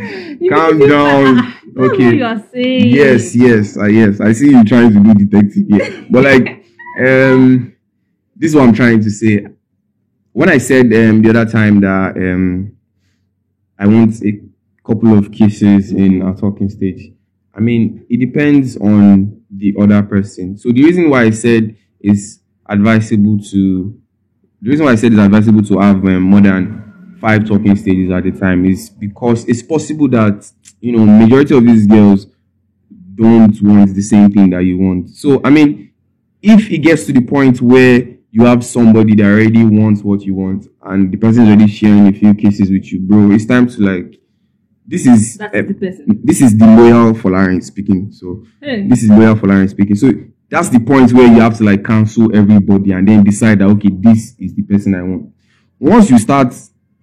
You 0.00 0.38
be 0.40 0.48
Calm 0.48 0.78
down. 0.80 1.59
Okay. 1.76 2.04
what 2.06 2.14
you 2.14 2.24
are 2.24 2.44
saying. 2.52 2.88
Yes, 2.88 3.34
yes, 3.34 3.76
uh, 3.76 3.84
yes. 3.86 4.20
I 4.20 4.32
see 4.32 4.50
you 4.50 4.64
trying 4.64 4.92
to 4.92 5.00
do 5.00 5.26
detective 5.26 5.66
here, 5.68 6.06
but 6.10 6.24
like, 6.24 6.64
um, 7.06 7.74
this 8.36 8.50
is 8.50 8.54
what 8.56 8.64
I'm 8.68 8.74
trying 8.74 9.02
to 9.02 9.10
say. 9.10 9.46
When 10.32 10.48
I 10.48 10.58
said 10.58 10.86
um 10.94 11.22
the 11.22 11.30
other 11.30 11.44
time 11.50 11.80
that 11.80 12.16
um 12.16 12.76
I 13.78 13.86
want 13.86 14.22
a 14.24 14.40
couple 14.84 15.16
of 15.16 15.30
kisses 15.32 15.92
in 15.92 16.22
our 16.22 16.34
talking 16.36 16.68
stage, 16.68 17.12
I 17.54 17.60
mean 17.60 18.06
it 18.08 18.18
depends 18.18 18.76
on 18.76 19.42
the 19.50 19.74
other 19.78 20.02
person. 20.02 20.56
So 20.56 20.70
the 20.72 20.82
reason 20.84 21.10
why 21.10 21.24
I 21.24 21.30
said 21.30 21.76
is 22.00 22.40
advisable 22.66 23.38
to 23.50 24.00
the 24.62 24.70
reason 24.70 24.86
why 24.86 24.92
I 24.92 24.96
said 24.96 25.12
it's 25.12 25.20
advisable 25.20 25.62
to 25.64 25.78
have 25.80 25.96
um, 25.96 26.22
more 26.22 26.40
than 26.40 26.89
five 27.20 27.46
talking 27.46 27.76
stages 27.76 28.10
at 28.10 28.26
a 28.26 28.32
time 28.32 28.64
is 28.64 28.90
because 28.90 29.44
it's 29.48 29.62
possible 29.62 30.08
that 30.08 30.50
you 30.80 30.92
know 30.92 31.04
majority 31.04 31.56
of 31.56 31.64
these 31.64 31.86
girls 31.86 32.26
don't 33.14 33.60
want 33.62 33.94
the 33.94 34.02
same 34.02 34.30
thing 34.30 34.50
that 34.50 34.60
you 34.64 34.78
want. 34.78 35.10
So 35.10 35.40
I 35.44 35.50
mean, 35.50 35.92
if 36.42 36.70
it 36.70 36.78
gets 36.78 37.04
to 37.06 37.12
the 37.12 37.20
point 37.20 37.60
where 37.60 38.08
you 38.32 38.44
have 38.44 38.64
somebody 38.64 39.14
that 39.16 39.24
already 39.26 39.64
wants 39.64 40.02
what 40.02 40.22
you 40.22 40.34
want 40.34 40.66
and 40.82 41.12
the 41.12 41.16
person 41.16 41.42
is 41.42 41.48
already 41.48 41.66
sharing 41.68 42.06
a 42.06 42.12
few 42.12 42.32
cases 42.34 42.70
with 42.70 42.90
you, 42.92 43.00
bro, 43.00 43.30
it's 43.32 43.44
time 43.46 43.68
to 43.68 43.80
like 43.82 44.20
this 44.86 45.06
is 45.06 45.38
eh, 45.40 45.62
person. 45.62 46.20
this 46.24 46.40
is 46.40 46.56
the 46.56 46.66
loyal 46.66 47.12
Folarin 47.12 47.62
speaking. 47.62 48.10
So 48.12 48.44
Hey. 48.60 48.88
this 48.88 49.02
is 49.02 49.10
loyal 49.10 49.34
Folarin 49.34 49.68
speaking. 49.68 49.96
So 49.96 50.12
that's 50.48 50.68
the 50.68 50.80
point 50.80 51.12
where 51.12 51.26
you 51.26 51.40
have 51.40 51.56
to 51.58 51.64
like 51.64 51.84
cancel 51.84 52.34
everybody 52.34 52.92
and 52.92 53.06
then 53.06 53.22
decide 53.22 53.58
that 53.60 53.66
okay, 53.66 53.90
this 53.92 54.34
is 54.38 54.54
the 54.54 54.62
person 54.62 54.94
I 54.94 55.02
want. 55.02 55.32
Once 55.78 56.10
you 56.10 56.18
start 56.18 56.54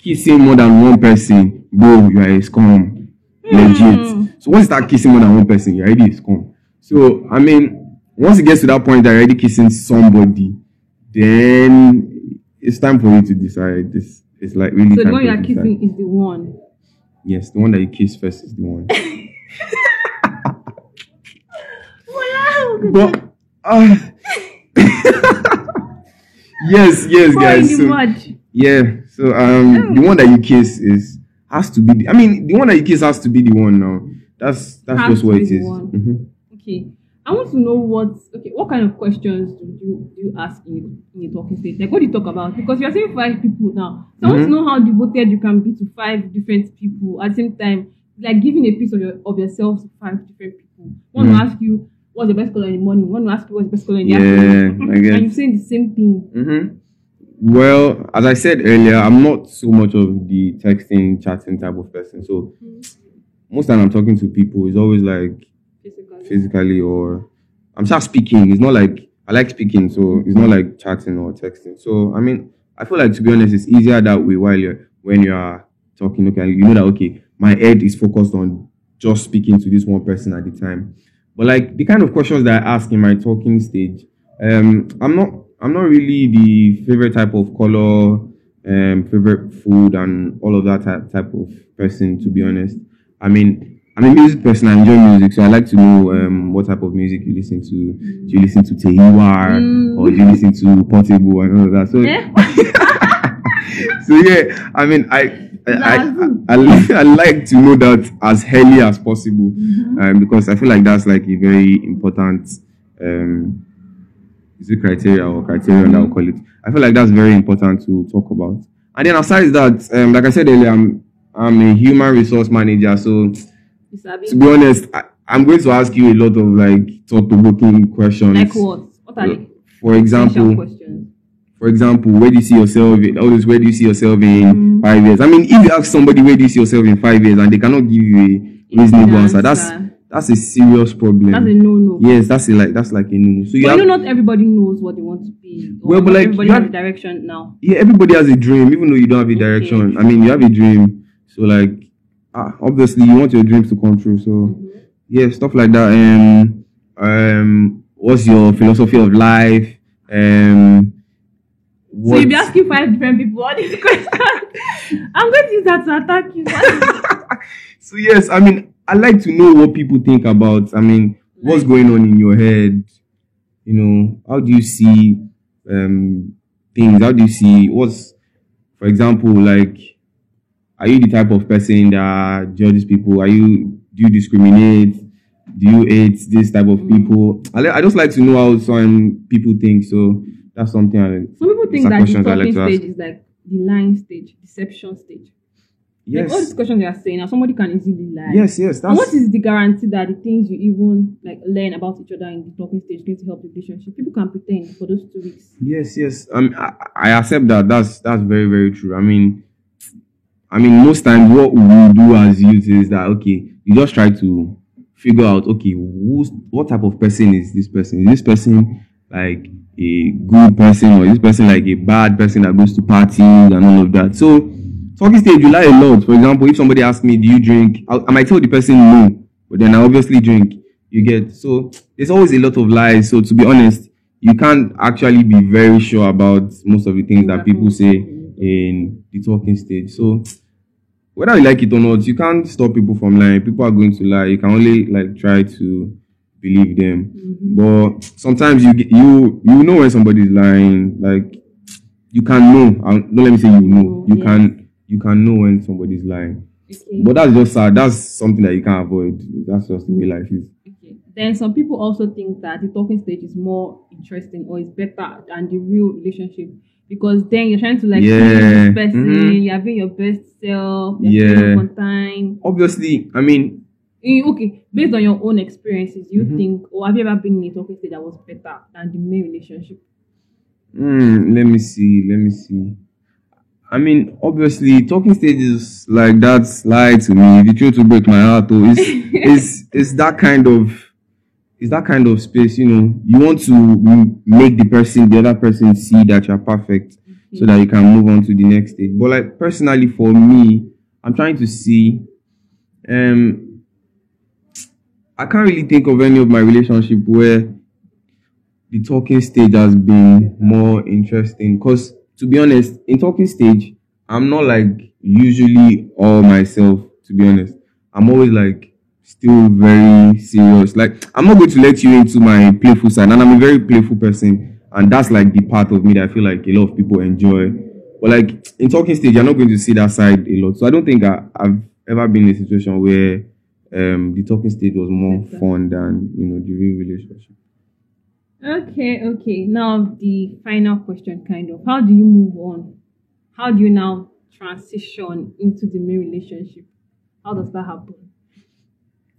kissing 0.08 0.40
more 0.40 0.56
than 0.56 0.82
one 0.82 1.00
person, 1.02 1.66
bro, 1.72 2.08
you 2.08 2.20
are 2.20 2.30
a 2.30 2.42
scum. 2.42 3.10
Legit. 3.44 4.06
So 4.42 4.52
once 4.52 4.62
you 4.62 4.66
start 4.66 4.90
kissing 4.90 5.12
more 5.12 5.20
than 5.20 5.36
one 5.36 5.46
person, 5.46 5.76
you're 5.76 5.88
already 5.88 6.12
a 6.12 6.14
scum. 6.16 6.54
So 6.80 7.28
I 7.30 7.40
mean, 7.40 8.00
once 8.16 8.40
it 8.40 8.44
gets 8.44 8.62
to 8.62 8.68
that 8.68 8.86
point 8.86 9.04
that 9.04 9.10
you're 9.12 9.20
already 9.20 9.36
kissing 9.36 9.70
somebody, 9.70 10.56
then 11.12 12.40
it's 12.62 12.80
time 12.80 13.00
for 13.00 13.08
you 13.10 13.22
to 13.22 13.34
decide. 13.34 13.92
This 13.92 14.24
it's 14.40 14.56
like 14.56 14.72
really 14.74 14.96
So 14.96 15.04
the 15.04 15.12
one 15.12 15.14
for 15.14 15.22
you 15.22 15.28
you 15.28 15.34
are 15.34 15.42
decide. 15.42 15.56
kissing 15.56 15.84
is 15.84 15.98
the 15.98 16.08
one. 16.08 16.60
Yes, 17.26 17.50
the 17.52 17.60
one 17.60 17.72
that 17.72 17.82
you 17.82 17.88
kiss 17.90 18.16
first 18.16 18.44
is 18.46 18.56
the 18.56 18.62
one. 18.64 18.88
But 22.92 23.24
uh, 23.64 23.96
yes, 26.70 27.06
yes, 27.10 27.36
guys. 27.36 27.76
So, 27.76 28.32
yeah, 28.54 28.84
so 29.18 29.34
um, 29.34 29.96
the 29.96 30.02
one 30.02 30.18
that 30.18 30.28
you 30.30 30.38
kiss 30.38 30.80
is 30.80 31.18
has 31.50 31.70
to 31.72 31.82
be. 31.82 31.94
The, 31.94 32.10
I 32.10 32.14
mean, 32.14 32.46
the 32.48 32.54
one 32.56 32.68
that 32.68 32.76
you 32.76 32.84
kiss 32.84 33.02
has 33.02 33.20
to 33.22 33.30
be 33.30 33.42
the 33.42 33.52
one 33.54 33.80
now. 33.80 33.96
That's 34.38 34.78
that's 34.86 35.00
Has 35.02 35.10
just 35.10 35.22
to 35.22 35.28
what 35.28 35.38
it 35.38 35.50
is. 35.52 35.66
Mhm. 35.66 36.28
Okay. 36.56 36.88
I 37.26 37.32
want 37.34 37.50
to 37.52 37.60
know 37.60 37.74
what 37.76 38.10
okay, 38.36 38.52
what 38.54 38.70
kind 38.70 38.86
of 38.86 38.98
questions 38.98 39.52
do 39.60 39.66
you 39.66 40.12
do 40.16 40.22
you 40.22 40.34
ask 40.38 40.62
in, 40.68 41.02
in 41.16 41.30
a 41.30 41.34
talking 41.34 41.58
stage? 41.58 41.80
Like 41.80 41.92
what 41.92 42.00
do 42.00 42.06
you 42.06 42.12
talk 42.12 42.28
about? 42.28 42.56
Because 42.56 42.80
you're 42.80 42.92
saying 42.92 43.16
five 43.16 43.42
people 43.42 43.74
now. 43.74 44.12
So 44.22 44.28
I 44.28 44.32
want 44.32 44.44
to 44.44 44.48
Mhm. 44.48 44.52
know 44.52 44.68
how 44.70 44.80
devoted 44.80 45.30
you 45.32 45.40
can 45.40 45.60
be 45.62 45.74
to 45.80 45.86
five 45.96 46.32
different 46.32 46.76
people 46.78 47.22
at 47.24 47.30
the 47.32 47.36
same 47.36 47.56
time. 47.58 47.88
Like 48.20 48.40
giving 48.42 48.66
a 48.66 48.72
piece 48.80 48.94
of 48.94 49.02
your 49.02 49.16
of 49.26 49.40
yourself 49.40 49.82
to 49.82 49.90
five 50.00 50.26
different 50.28 50.54
people. 50.62 50.92
One 51.12 51.28
will 51.30 51.36
Mhm. 51.36 51.42
ask 51.42 51.60
you 51.62 51.90
what's 52.14 52.28
the 52.30 52.34
best 52.34 52.54
color 52.54 52.68
in 52.68 52.74
the 52.78 52.80
morning, 52.80 53.08
one 53.10 53.24
will 53.24 53.32
ask 53.32 53.50
you 53.50 53.56
what's 53.56 53.68
the 53.70 53.72
best 53.78 53.88
color 53.88 54.00
in 54.00 54.08
the 54.08 54.14
Yeah, 54.14 54.20
afternoon. 54.20 54.90
And 55.16 55.22
you're 55.26 55.32
saying 55.32 55.54
the 55.58 55.64
same 55.64 55.86
thing. 55.96 56.14
Mm-hmm. 56.36 56.64
Well, 57.40 58.10
as 58.14 58.26
I 58.26 58.34
said 58.34 58.62
earlier, 58.66 58.96
I'm 58.96 59.22
not 59.22 59.50
so 59.50 59.68
much 59.72 59.94
of 59.94 60.28
the 60.28 60.54
texting, 60.54 61.22
chatting 61.22 61.60
type 61.60 61.78
of 61.78 61.94
person. 61.94 62.24
So 62.24 62.54
most 63.50 63.68
time 63.68 63.82
I'm 63.82 63.90
talking 63.90 64.18
to 64.20 64.28
people, 64.28 64.68
it's 64.68 64.78
always 64.78 65.02
like 65.04 65.46
Basically. 65.84 66.26
physically 66.28 66.82
or 66.82 67.30
I'm 67.76 67.86
just 67.86 68.06
speaking. 68.06 68.52
It's 68.52 68.60
not 68.60 68.74
like 68.74 69.10
I 69.28 69.34
like 69.34 69.50
speaking, 69.50 69.90
so 69.90 70.24
it's 70.26 70.36
not 70.36 70.50
like 70.50 70.80
chatting 70.80 71.18
or 71.18 71.34
texting. 71.34 71.80
So 71.80 72.14
I 72.16 72.20
mean, 72.20 72.52
I 72.78 72.86
feel 72.86 72.98
like 72.98 73.14
to 73.14 73.22
be 73.22 73.32
honest, 73.32 73.54
it's 73.54 73.68
easier 73.68 74.02
that 74.02 74.16
way 74.20 74.36
while 74.36 74.56
you're 74.56 74.90
when 75.02 75.24
you 75.24 75.34
are 75.34 75.66
talking. 75.98 76.28
Okay, 76.30 76.48
you 76.48 76.64
know 76.66 76.74
that 76.74 76.84
okay, 76.96 77.24
my 77.38 77.50
head 77.52 77.84
is 77.84 77.96
focused 77.96 78.34
on 78.34 78.68
just 78.98 79.26
speaking 79.26 79.60
to 79.62 79.70
this 79.70 79.86
one 79.86 80.04
person 80.04 80.34
at 80.34 80.44
the 80.44 80.60
time. 80.60 80.96
But 81.36 81.46
like 81.48 81.78
the 81.78 81.86
kind 81.86 82.02
of 82.02 82.14
questions 82.14 82.44
that 82.46 82.64
I 82.64 82.66
ask 82.76 82.92
in 82.92 83.00
my 83.00 83.16
talking 83.16 83.60
stage, 83.60 84.06
um, 84.42 84.88
I'm 85.02 85.16
not 85.16 85.30
I'm 85.60 85.74
not 85.74 85.82
really 85.90 86.28
the 86.28 86.86
favorite 86.86 87.14
type 87.14 87.34
of 87.34 87.56
color, 87.58 88.20
um, 88.68 89.08
favorite 89.10 89.54
food 89.64 89.96
and 89.96 90.40
all 90.42 90.56
of 90.58 90.66
that 90.66 90.84
type, 90.84 91.12
type 91.12 91.34
of 91.34 91.50
person. 91.78 92.20
To 92.24 92.30
be 92.30 92.44
honest, 92.44 92.78
I 93.22 93.28
mean. 93.28 93.74
I'm 94.00 94.04
a 94.04 94.14
music 94.14 94.44
person. 94.44 94.68
I 94.68 94.74
enjoy 94.74 94.96
music, 94.96 95.34
so 95.34 95.42
I 95.42 95.48
like 95.48 95.66
to 95.70 95.76
know 95.76 96.12
um, 96.12 96.54
what 96.54 96.68
type 96.68 96.84
of 96.84 96.94
music 96.94 97.22
you 97.26 97.34
listen 97.34 97.62
to. 97.64 97.70
Do 97.70 98.28
you 98.30 98.42
listen 98.42 98.64
to 98.66 98.76
Tehiwar 98.76 99.58
Mm. 99.58 99.98
or 99.98 100.12
do 100.12 100.18
you 100.18 100.26
listen 100.26 100.54
to 100.54 100.84
Portable 100.84 101.42
and 101.42 101.58
all 101.60 101.66
of 101.66 101.72
that? 101.72 101.90
So, 101.90 102.04
Eh? 102.06 102.30
so 104.06 104.16
yeah, 104.18 104.70
I 104.76 104.86
mean, 104.86 105.08
I 105.10 105.50
I, 105.66 105.74
I. 106.48 106.56
I, 106.56 106.88
I 107.00 107.02
like 107.02 107.46
to 107.48 107.56
know 107.58 107.76
that 107.76 108.08
as 108.22 108.46
early 108.54 108.82
as 108.82 109.00
possible, 109.00 109.50
Mm-hmm. 109.50 110.00
um, 110.00 110.20
because 110.20 110.48
I 110.48 110.56
feel 110.56 110.70
like 110.70 110.84
that's 110.84 111.08
like 111.08 111.24
a 111.28 111.36
very 111.36 111.84
important 111.84 112.48
um, 113.02 113.66
is 114.60 114.70
it 114.70 114.82
criteria 114.82 115.26
or 115.28 115.44
criterion 115.46 115.92
that 115.92 116.00
we'll 116.00 116.10
call 116.10 116.28
it. 116.28 116.36
I 116.66 116.72
feel 116.72 116.82
like 116.82 116.94
that's 116.94 117.12
very 117.12 117.34
important 117.34 117.86
to 117.86 118.08
talk 118.12 118.30
about. 118.32 118.64
And 118.96 119.06
then 119.06 119.16
aside 119.16 119.46
that, 119.54 119.90
um, 119.94 120.14
like 120.14 120.26
I 120.26 120.30
said 120.32 120.48
earlier, 120.50 120.70
I'm 120.70 121.04
I'm 121.36 121.62
a 121.62 121.74
human 121.76 122.16
resource 122.16 122.50
manager, 122.50 122.98
so 122.98 123.32
to 123.32 124.36
be 124.36 124.48
honest, 124.48 124.86
I, 124.94 125.04
I'm 125.28 125.44
going 125.46 125.62
to 125.62 125.72
ask 125.72 125.94
you 125.96 126.12
a 126.12 126.16
lot 126.16 126.36
of 126.38 126.48
like 126.48 127.06
thought 127.08 127.30
provoking 127.30 127.92
questions. 127.94 128.36
Like 128.38 128.54
what? 128.56 128.80
What 129.06 129.18
are 129.18 129.28
the 129.28 129.48
For 129.80 129.94
example, 129.96 130.56
questions? 130.56 131.08
for 131.60 131.68
example, 131.68 132.12
where 132.14 132.30
do 132.32 132.36
you 132.38 132.42
see 132.42 132.56
yourself? 132.56 133.00
In, 133.00 133.16
this, 133.16 133.46
where 133.46 133.60
do 133.60 133.66
you 133.66 133.74
see 133.74 133.86
yourself 133.86 134.20
in 134.22 134.56
Mm. 134.56 134.82
five 134.82 135.06
years? 135.06 135.22
I 135.22 135.28
mean, 135.28 135.44
if 135.44 135.52
you 135.64 135.72
ask 135.72 135.86
somebody 135.86 136.22
where 136.22 136.36
do 136.36 136.44
you 136.44 136.50
see 136.50 136.60
yourself 136.60 136.86
in 136.86 136.98
five 137.00 137.24
years, 137.24 137.38
and 137.40 137.52
they 137.54 137.60
cannot 137.60 137.82
give 137.82 138.04
you 138.04 138.18
a 138.72 138.78
reasonable 138.82 139.18
answer, 139.18 139.42
that's. 139.42 139.70
That's 140.10 140.30
a 140.30 140.36
serious 140.36 140.94
problem. 140.94 141.32
That's 141.32 141.46
a 141.46 141.54
no-no. 141.54 142.00
yes, 142.02 142.28
that's 142.28 142.48
a, 142.50 142.54
like 142.54 142.74
that's 142.74 142.92
like 142.92 143.08
a 143.08 143.16
no. 143.18 143.44
So 143.46 143.58
you 143.58 143.64
But 143.64 143.70
have, 143.72 143.80
you 143.80 143.86
know, 143.86 143.98
not 143.98 144.08
everybody 144.08 144.44
knows 144.46 144.82
what 144.82 144.96
they 144.96 145.02
want 145.02 145.26
to 145.26 145.32
be. 145.32 145.74
Well, 145.82 146.02
but 146.02 146.14
like, 146.14 146.24
everybody 146.28 146.48
you 146.50 146.54
has 146.54 146.64
a 146.64 146.70
direction 146.70 147.26
now. 147.28 147.58
yeah, 147.62 147.78
everybody 147.80 148.14
has 148.16 148.30
a 148.30 148.36
dream, 148.36 148.72
even 148.72 148.90
though 148.90 148.96
you 148.96 149.08
don't 149.08 149.20
have 149.20 149.30
a 149.30 149.32
Okay. 149.32 149.40
direction. 149.40 149.98
I 149.98 150.04
mean, 150.04 150.24
you 150.24 150.32
have 150.32 150.42
a 150.42 150.50
dream, 150.50 151.06
so 151.28 151.42
like, 151.44 151.72
ah, 152.34 152.54
obviously, 152.62 153.06
you 153.06 153.16
want 153.16 153.34
your 153.34 153.44
dreams 153.44 153.70
to 153.70 153.76
come 153.76 154.00
true. 154.00 154.18
So 154.18 154.30
Mm-hmm. 154.30 154.78
yeah, 155.10 155.30
stuff 155.32 155.54
like 155.54 155.72
that. 155.74 155.92
Um, 155.92 156.66
um, 156.98 157.84
what's 157.96 158.26
your 158.26 158.54
philosophy 158.54 158.98
of 158.98 159.12
life? 159.14 159.76
Um, 160.12 160.94
So 161.92 162.16
you'll 162.18 162.30
be 162.30 162.36
asking 162.36 162.70
five 162.70 162.92
different 162.94 163.18
people 163.18 163.44
all 163.44 163.56
these 163.56 163.76
questions. 163.82 164.08
I'm 165.16 165.32
going 165.32 165.48
to 165.48 165.52
use 165.52 165.66
that 165.66 165.86
to 165.86 165.98
attack 165.98 166.26
you. 166.36 166.46
so 167.80 167.98
yes, 167.98 168.30
I 168.30 168.40
mean, 168.40 168.74
I 168.88 168.94
like 168.96 169.22
to 169.24 169.32
know 169.32 169.54
what 169.54 169.74
people 169.74 170.00
think 170.00 170.26
about. 170.26 170.74
I 170.76 170.82
mean, 170.82 171.18
what's 171.36 171.64
going 171.64 171.88
on 171.92 172.04
in 172.06 172.18
your 172.18 172.36
head? 172.38 172.84
You 173.66 173.74
know, 173.74 174.22
how 174.28 174.40
do 174.40 174.52
you 174.52 174.62
see 174.62 175.20
um 175.70 176.34
things? 176.74 177.02
How 177.02 177.12
do 177.12 177.22
you 177.24 177.30
see 177.30 177.70
what's, 177.70 178.14
for 178.78 178.86
example, 178.88 179.32
like, 179.34 179.78
are 180.80 180.88
you 180.88 181.00
the 181.00 181.08
type 181.08 181.32
of 181.32 181.48
person 181.50 181.90
that 181.92 182.52
judges 182.56 182.86
people? 182.86 183.20
Are 183.22 183.28
you 183.28 183.80
do 183.94 184.04
you 184.04 184.10
discriminate? 184.10 184.96
Do 185.58 185.70
you 185.72 185.86
hate 185.86 186.20
this 186.30 186.52
type 186.52 186.68
of 186.68 186.80
Mm. 186.80 186.90
people? 186.98 187.42
I, 187.54 187.62
li- 187.62 187.70
I 187.70 187.82
just 187.82 187.96
like 187.96 188.12
to 188.12 188.22
know 188.22 188.36
how 188.36 188.60
some 188.60 189.26
people 189.28 189.54
think. 189.60 189.84
So 189.86 190.24
that's 190.54 190.72
something 190.72 191.00
I 191.00 191.26
Some 191.38 191.50
people 191.50 191.66
think 191.72 191.90
that 191.90 192.06
the 192.06 192.14
like 192.14 192.24
talking 192.54 192.58
ask. 192.62 192.74
stage 192.76 192.90
is 192.92 192.98
like 192.98 193.24
the 193.50 193.58
lying 193.60 193.98
stage, 193.98 194.36
deception 194.42 194.98
stage. 194.98 195.32
Like 196.10 196.32
all 196.32 196.40
these 196.40 196.54
questions 196.54 196.82
you 196.82 196.88
are 196.88 196.96
saying, 196.96 197.18
now 197.18 197.26
somebody 197.26 197.54
can 197.54 197.72
easily 197.72 198.10
lie. 198.16 198.32
yes, 198.34 198.58
yes. 198.60 198.84
And 198.84 198.96
what 198.96 199.06
That's 199.06 199.14
is 199.14 199.30
the 199.30 199.40
guarantee 199.40 199.88
that 199.88 200.08
the 200.08 200.16
things 200.16 200.50
you 200.50 200.58
even 200.58 201.18
like 201.24 201.40
learn 201.46 201.74
about 201.74 202.00
each 202.00 202.12
other 202.14 202.28
in 202.28 202.46
the 202.46 202.64
talking 202.64 202.82
stage 202.86 203.06
going 203.06 203.18
to 203.18 203.26
help 203.26 203.42
the 203.42 203.50
relationship? 203.50 203.96
People 203.96 204.14
can 204.14 204.30
pretend 204.30 204.78
for 204.78 204.88
those 204.88 205.04
two 205.12 205.22
weeks. 205.22 205.50
Yes, 205.62 205.98
yes. 205.98 206.28
Um, 206.34 206.56
I, 206.58 206.74
I 206.96 207.10
accept 207.12 207.48
that. 207.50 207.68
That's 207.68 208.00
that's 208.00 208.22
very 208.22 208.46
very 208.46 208.72
true. 208.72 208.96
I 208.96 209.02
mean, 209.02 209.44
I 210.50 210.60
mean, 210.60 210.86
most 210.86 211.04
times 211.04 211.34
what 211.34 211.52
we 211.54 211.94
do 211.94 212.16
as 212.16 212.42
youth 212.42 212.70
is 212.70 212.90
that 212.90 213.08
okay, 213.18 213.52
you 213.66 213.76
just 213.76 213.94
try 213.94 214.10
to 214.10 214.58
figure 214.98 215.26
out 215.26 215.46
okay 215.48 215.74
who's 215.74 216.32
what 216.50 216.68
type 216.68 216.84
of 216.84 217.00
person 217.00 217.34
is 217.34 217.54
this 217.54 217.68
person 217.68 218.02
is 218.02 218.08
this 218.08 218.22
person 218.22 218.86
like 219.12 219.46
a 219.80 220.12
good 220.26 220.58
person 220.58 220.94
or 220.94 221.06
is 221.06 221.12
this 221.12 221.20
person 221.20 221.48
like 221.48 221.64
a 221.66 221.76
bad 221.76 222.18
person 222.18 222.42
that 222.42 222.58
goes 222.58 222.76
to 222.76 222.82
parties 222.82 223.20
and 223.20 223.64
all 223.64 223.82
of 223.84 223.92
that 223.92 224.16
so 224.16 224.40
talking 224.98 225.20
stage 225.20 225.40
you 225.42 225.52
lie 225.52 225.64
a 225.64 225.70
lot 225.82 226.04
for 226.04 226.14
example 226.14 226.48
if 226.50 226.58
somebody 226.58 226.82
asks 226.82 227.04
me 227.04 227.18
do 227.18 227.28
you 227.28 227.40
drink 227.40 227.80
I, 227.88 227.96
I 228.08 228.12
might 228.12 228.28
tell 228.28 228.40
the 228.40 228.48
person 228.48 228.76
no 228.78 229.24
but 229.50 229.60
then 229.60 229.76
i 229.76 229.82
obviously 229.84 230.20
drink 230.20 230.54
you 230.90 231.02
get 231.04 231.36
so 231.36 231.72
there's 231.98 232.10
always 232.12 232.34
a 232.34 232.40
lot 232.40 232.58
of 232.58 232.68
lies 232.68 233.10
so 233.10 233.22
to 233.22 233.34
be 233.34 233.46
honest 233.46 233.90
you 234.20 234.34
can't 234.34 234.76
actually 234.80 235.24
be 235.24 235.42
very 235.44 235.80
sure 235.80 236.10
about 236.10 236.52
most 236.66 236.88
of 236.88 236.96
the 236.96 237.04
things 237.04 237.28
that 237.28 237.46
people 237.46 237.70
say 237.70 237.92
in 238.38 239.04
the 239.12 239.22
talking 239.22 239.56
stage 239.56 239.92
so 239.92 240.24
whether 241.14 241.36
you 241.36 241.44
like 241.44 241.64
it 241.64 241.74
or 241.74 241.80
not, 241.80 242.06
you 242.06 242.14
can't 242.16 242.48
stop 242.48 242.76
people 242.76 242.94
from 242.94 243.18
lying. 243.20 243.42
People 243.42 243.66
are 243.66 243.72
going 243.72 243.92
to 243.98 244.04
lie. 244.04 244.26
You 244.26 244.38
can 244.38 244.52
only 244.52 244.86
like 244.86 245.18
try 245.18 245.42
to 245.42 245.98
believe 246.40 246.78
them. 246.78 247.06
Mm-hmm. 247.06 247.56
But 247.96 248.04
sometimes 248.04 248.64
you 248.64 248.72
get- 248.76 248.92
you 248.92 249.42
you 249.44 249.64
know 249.64 249.78
when 249.78 249.90
somebody's 249.90 250.30
lying. 250.30 251.02
Like 251.02 251.42
you 252.12 252.22
can 252.22 252.54
know. 252.54 252.70
Don't 252.92 253.16
let 253.16 253.32
me 253.32 253.38
say 253.40 253.48
you 253.50 253.62
know. 253.62 254.06
You 254.08 254.16
Yes. 254.18 254.26
can 254.28 254.67
you 254.88 255.00
can 255.00 255.24
know 255.26 255.42
when 255.42 255.62
somebody's 255.62 256.04
lying. 256.04 256.48
Okay. 256.70 257.02
But 257.04 257.14
that's 257.16 257.34
just 257.34 257.54
sad. 257.54 257.76
That's 257.76 257.96
something 257.98 258.44
that 258.44 258.54
you 258.54 258.64
can't 258.64 258.86
avoid. 258.86 259.22
That's 259.48 259.68
just 259.68 259.88
the 259.88 259.94
way 259.94 260.06
life 260.06 260.30
is. 260.32 260.46
Okay. 260.68 260.98
Then 261.16 261.36
some 261.36 261.54
people 261.54 261.80
also 261.82 262.08
think 262.14 262.42
that 262.42 262.62
the 262.62 262.68
talking 262.68 263.02
stage 263.02 263.24
is 263.24 263.36
more 263.36 263.80
interesting 263.92 264.46
or 264.48 264.60
is 264.60 264.68
better 264.70 265.24
than 265.28 265.50
the 265.50 265.58
real 265.60 265.94
relationship 265.94 266.50
because 266.90 267.24
then 267.30 267.48
you're 267.48 267.60
trying 267.60 267.80
to 267.80 267.88
like 267.88 268.04
Yeah. 268.04 268.74
person, 268.74 269.06
Mhm. 269.06 269.44
you're 269.44 269.60
being 269.60 269.78
your 269.78 269.90
best 269.90 270.40
self, 270.42 271.00
you're 271.02 271.12
yeah. 271.12 271.56
On 271.58 271.70
time. 271.76 272.40
Obviously, 272.44 273.10
I 273.14 273.22
mean, 273.22 273.64
Eh, 274.04 274.22
Okay, 274.24 274.64
based 274.74 274.94
on 274.94 275.04
your 275.04 275.20
own 275.24 275.40
experiences, 275.40 276.08
you 276.12 276.24
Mhm. 276.24 276.38
think 276.38 276.66
or 276.72 276.86
have 276.86 276.96
you 276.96 277.06
ever 277.06 277.20
been 277.20 277.44
in 277.44 277.52
a 277.52 277.54
talking 277.54 277.76
stage 277.78 277.92
that 277.92 278.02
was 278.02 278.16
better 278.28 278.60
than 278.74 278.92
the 278.92 279.00
main 279.00 279.24
relationship? 279.24 279.80
Hmm, 280.74 281.32
let 281.34 281.46
me 281.46 281.58
see. 281.58 282.06
Let 282.08 282.18
me 282.20 282.30
see. 282.30 282.76
I 283.70 283.78
mean, 283.78 284.18
obviously, 284.24 284.86
talking 284.86 285.14
stages 285.14 285.86
like 285.90 286.20
that 286.22 286.62
lie 286.64 286.96
to 286.96 287.14
me. 287.14 287.40
If 287.42 287.48
you 287.48 287.54
try 287.54 287.72
to 287.72 287.84
break 287.84 288.08
my 288.08 288.22
heart. 288.22 288.48
Though, 288.48 288.64
is 288.64 288.80
is 289.14 289.68
is 289.74 289.96
that 289.98 290.18
kind 290.18 290.48
of 290.48 290.72
is 291.60 291.70
that 291.72 291.86
kind 291.86 292.08
of 292.08 292.22
space. 292.22 292.58
You 292.58 292.68
know, 292.68 293.02
you 293.06 293.20
want 293.20 293.42
to 293.46 294.22
make 294.26 294.58
the 294.58 294.66
person, 294.66 295.10
the 295.10 295.20
other 295.20 295.36
person, 295.36 295.76
see 295.76 296.04
that 296.06 296.28
you're 296.28 296.38
perfect, 296.38 296.98
so 297.34 297.46
that 297.46 297.58
you 297.58 297.68
can 297.68 297.84
move 297.84 298.08
on 298.08 298.24
to 298.24 298.34
the 298.34 298.44
next 298.44 298.72
stage. 298.72 298.92
But 298.94 299.10
like 299.10 299.38
personally, 299.38 299.88
for 299.88 300.14
me, 300.14 300.72
I'm 301.04 301.14
trying 301.14 301.38
to 301.38 301.48
see. 301.48 302.02
Um, 302.88 303.64
I 305.18 305.26
can't 305.26 305.50
really 305.50 305.64
think 305.64 305.88
of 305.88 306.00
any 306.00 306.20
of 306.20 306.30
my 306.30 306.40
relationship 306.40 307.00
where 307.06 307.54
the 308.70 308.84
talking 308.84 309.20
stage 309.20 309.54
has 309.56 309.76
been 309.76 310.38
more 310.40 310.88
interesting 310.88 311.58
because 311.58 311.97
to 312.18 312.28
be 312.28 312.40
honest 312.40 312.74
in 312.88 313.00
talking 313.00 313.28
stage 313.28 313.74
i'm 314.10 314.30
not 314.30 314.44
like 314.44 314.68
usually 315.02 315.90
all 315.98 316.22
myself 316.22 316.82
to 317.06 317.14
be 317.14 317.26
honest. 317.26 317.54
I'm 317.94 318.10
always 318.10 318.32
like 318.32 318.74
still 319.04 319.48
very 319.50 320.20
serious. 320.20 320.76
Like 320.76 321.06
i'm 321.16 321.26
not 321.26 321.38
going 321.38 321.50
to 321.52 321.62
let 321.62 321.82
you 321.84 321.94
into 322.02 322.20
my 322.20 322.52
playful 322.62 322.90
side 322.90 323.10
and 323.10 323.22
i'm 323.22 323.38
a 323.38 323.40
very 323.40 323.60
playful 323.60 323.96
person 323.96 324.60
and 324.74 324.92
that's 324.92 325.10
like 325.10 325.32
the 325.34 325.42
part 325.46 325.72
of 325.72 325.84
me 325.86 325.94
that 325.94 326.10
i 326.10 326.14
feel 326.14 326.24
like 326.24 326.46
a 326.46 326.52
lot 326.52 326.70
of 326.72 326.78
people 326.78 327.00
enjoy. 327.00 327.50
But 328.02 328.10
like 328.12 328.48
in 328.60 328.70
talking 328.70 328.96
stage 328.96 329.14
you're 329.16 329.24
not 329.24 329.34
going 329.38 329.50
to 329.50 329.58
see 329.58 329.74
that 329.74 329.92
side 329.92 330.28
a 330.28 330.36
lot. 330.42 330.58
So 330.58 330.68
i 330.68 330.70
don't 330.70 330.86
think 330.86 331.04
I, 331.04 331.24
i've 331.36 331.62
ever 331.88 332.08
been 332.08 332.28
in 332.28 332.36
a 332.36 332.38
situation 332.38 332.80
where 332.82 333.24
um 333.74 334.14
the 334.14 334.24
talking 334.24 334.50
stage 334.50 334.74
was 334.76 334.90
more 334.90 335.24
fun 335.40 335.70
than 335.70 336.12
you 336.16 336.26
know 336.26 336.40
the 336.46 336.54
real 336.54 336.78
relationship 336.80 337.36
Okay, 338.44 339.02
okay. 339.04 339.46
Now 339.46 339.96
the 340.00 340.38
final 340.44 340.78
question, 340.78 341.26
kind 341.28 341.50
of. 341.50 341.62
How 341.66 341.82
do 341.82 341.94
you 341.94 342.04
move 342.04 342.36
on? 342.38 342.78
How 343.36 343.52
do 343.52 343.60
you 343.64 343.70
now 343.70 344.12
transition 344.38 345.34
into 345.40 345.66
the 345.68 345.80
main 345.80 346.00
relationship? 346.12 346.66
How 347.26 347.34
does 347.34 347.52
that 347.54 347.64
happen? 347.66 347.96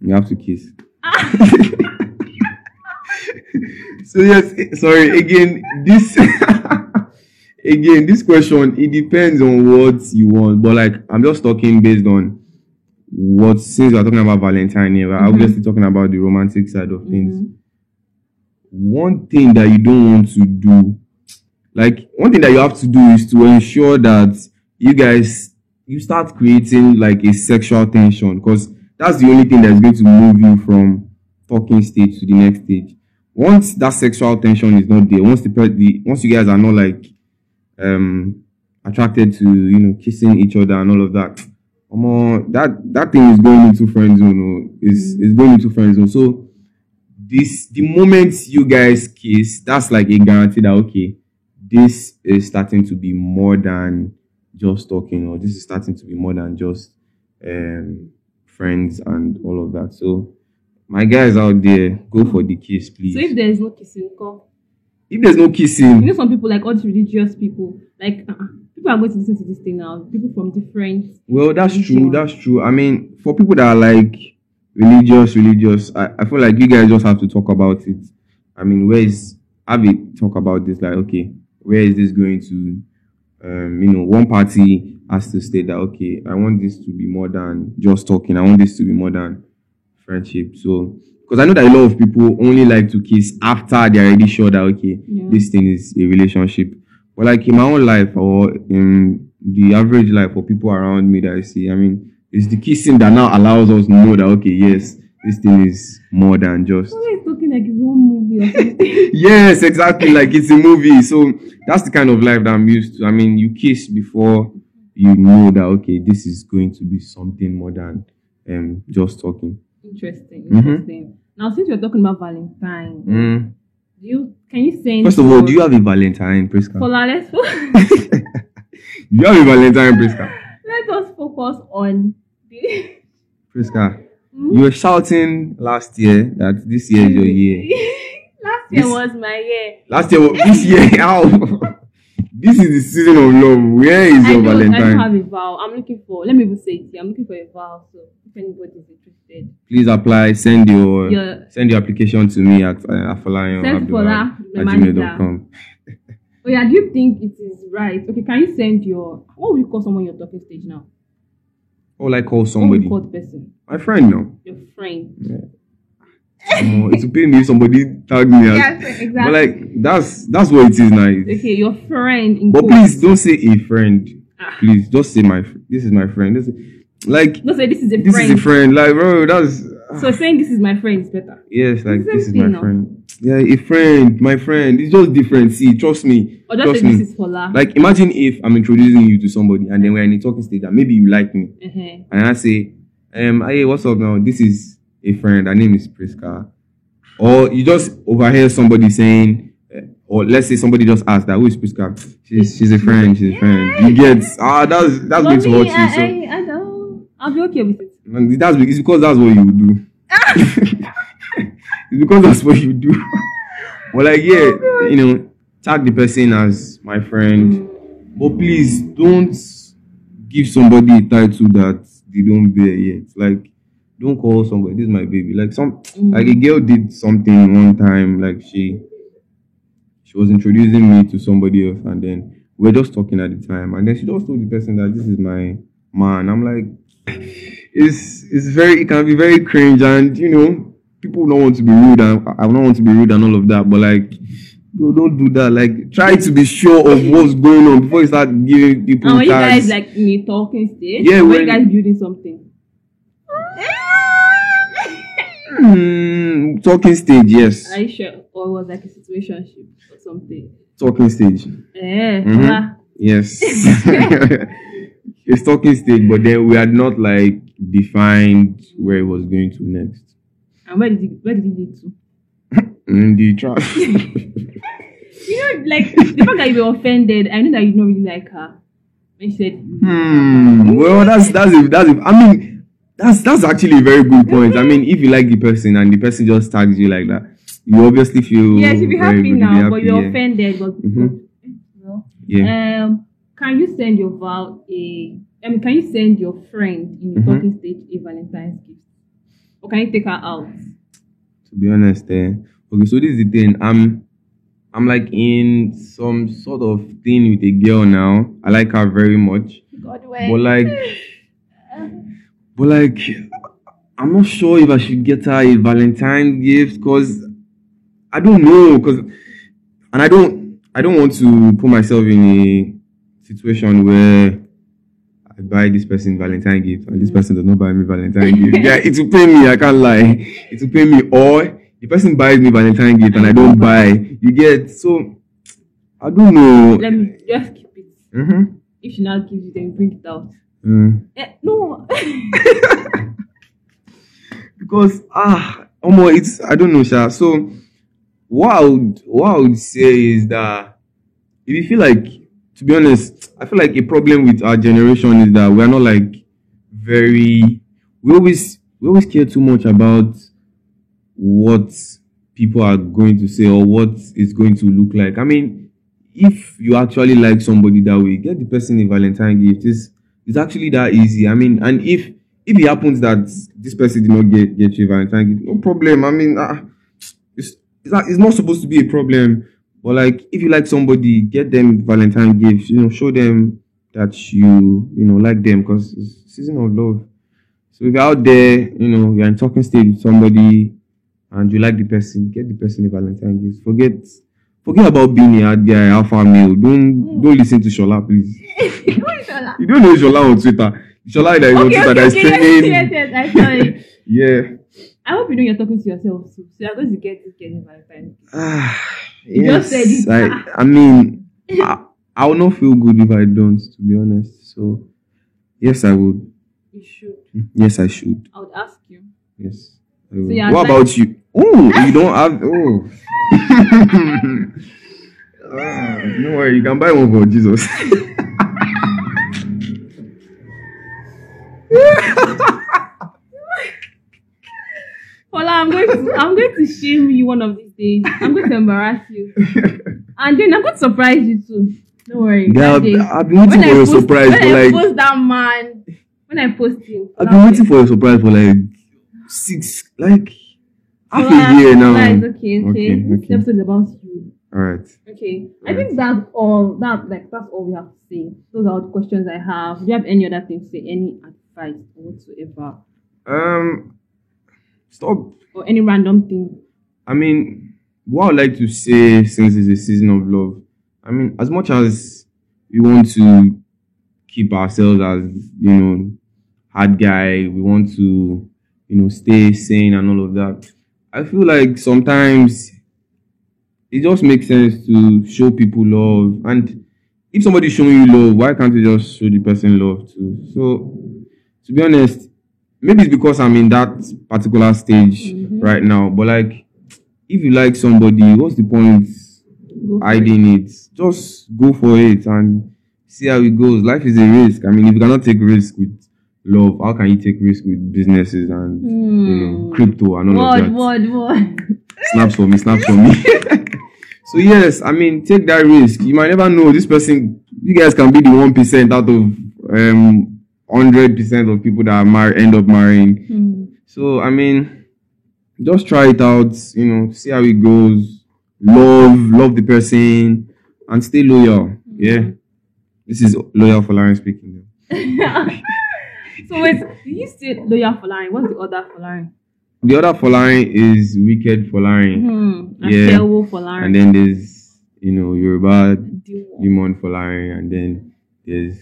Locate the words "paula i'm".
435.31-435.69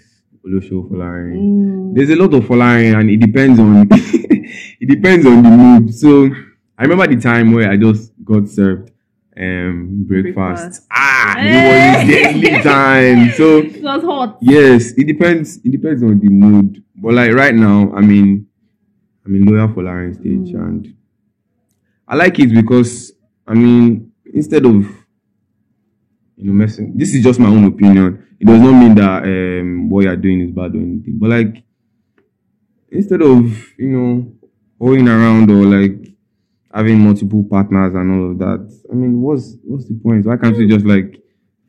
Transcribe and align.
Olosho 0.48 0.90
Folarin. 0.90 1.34
Hmm. 1.36 1.94
There's 1.94 2.10
a 2.10 2.16
lot 2.16 2.34
of 2.34 2.44
Folarin, 2.46 3.00
and 3.00 3.10
it 3.10 3.18
depends 3.18 3.60
on 3.60 3.88
it 3.92 4.88
depends 4.90 5.26
on 5.26 5.44
the 5.44 5.50
mood. 5.50 5.94
So 5.94 6.30
I 6.78 6.84
remember 6.84 7.08
the 7.14 7.22
time 7.22 7.52
where 7.52 7.70
I 7.70 7.78
just 7.78 8.12
got 8.24 8.48
served 8.48 8.92
um 9.38 10.06
breakfast. 10.08 10.36
Breakfast. 10.36 10.88
Ah, 10.92 11.36
Hey! 11.38 11.52
it 11.52 12.34
was 12.34 12.42
deadly 12.42 12.64
time. 12.72 13.32
So 13.34 13.58
It 13.60 13.84
was 13.84 14.04
hot. 14.04 14.38
yes, 14.42 14.92
it 14.98 15.06
depends. 15.06 15.58
It 15.64 15.72
depends 15.72 16.02
on 16.04 16.20
the 16.20 16.30
mood. 16.30 16.84
But 16.96 17.14
like 17.14 17.32
right 17.34 17.54
now, 17.54 17.92
I 17.94 18.02
mean, 18.02 18.48
I'm 19.26 19.36
in 19.36 19.46
loyal 19.46 19.68
Folarin 19.70 20.16
stage, 20.16 20.54
Mm. 20.56 20.68
and 20.68 20.94
I 22.08 22.16
like 22.16 22.40
it 22.40 22.54
because 22.54 23.12
I 23.46 23.54
mean, 23.54 24.12
instead 24.34 24.66
of 24.66 24.86
you 26.38 26.46
know 26.46 26.54
messing, 26.54 26.96
this 26.96 27.14
is 27.14 27.24
just 27.24 27.40
my 27.40 27.50
own 27.50 27.66
opinion. 27.66 28.26
It 28.40 28.46
does 28.46 28.62
not 28.62 28.72
mean 28.74 28.96
that 28.96 29.24
um 29.24 29.90
what 29.90 30.04
you're 30.04 30.16
doing 30.16 30.42
is 30.42 30.52
bad 30.52 30.76
or 30.76 30.78
anything. 30.78 31.18
But 31.20 31.30
like, 31.32 31.64
instead 32.90 33.22
of 33.22 33.74
you 33.78 33.88
know 33.88 34.32
going 34.80 35.08
around 35.08 35.50
or 35.50 35.66
like 35.66 36.16
having 36.74 37.00
multiple 37.00 37.44
partners 37.44 37.96
and 37.96 38.12
all 38.12 38.32
of 38.32 38.38
that, 38.38 38.82
I 38.92 38.96
mean, 38.96 39.22
what's 39.22 39.56
what's 39.64 39.88
the 39.88 39.96
point? 39.96 40.26
Why 40.26 40.38
can't 40.38 40.56
you 40.58 40.70
just 40.70 40.86
like 40.86 41.22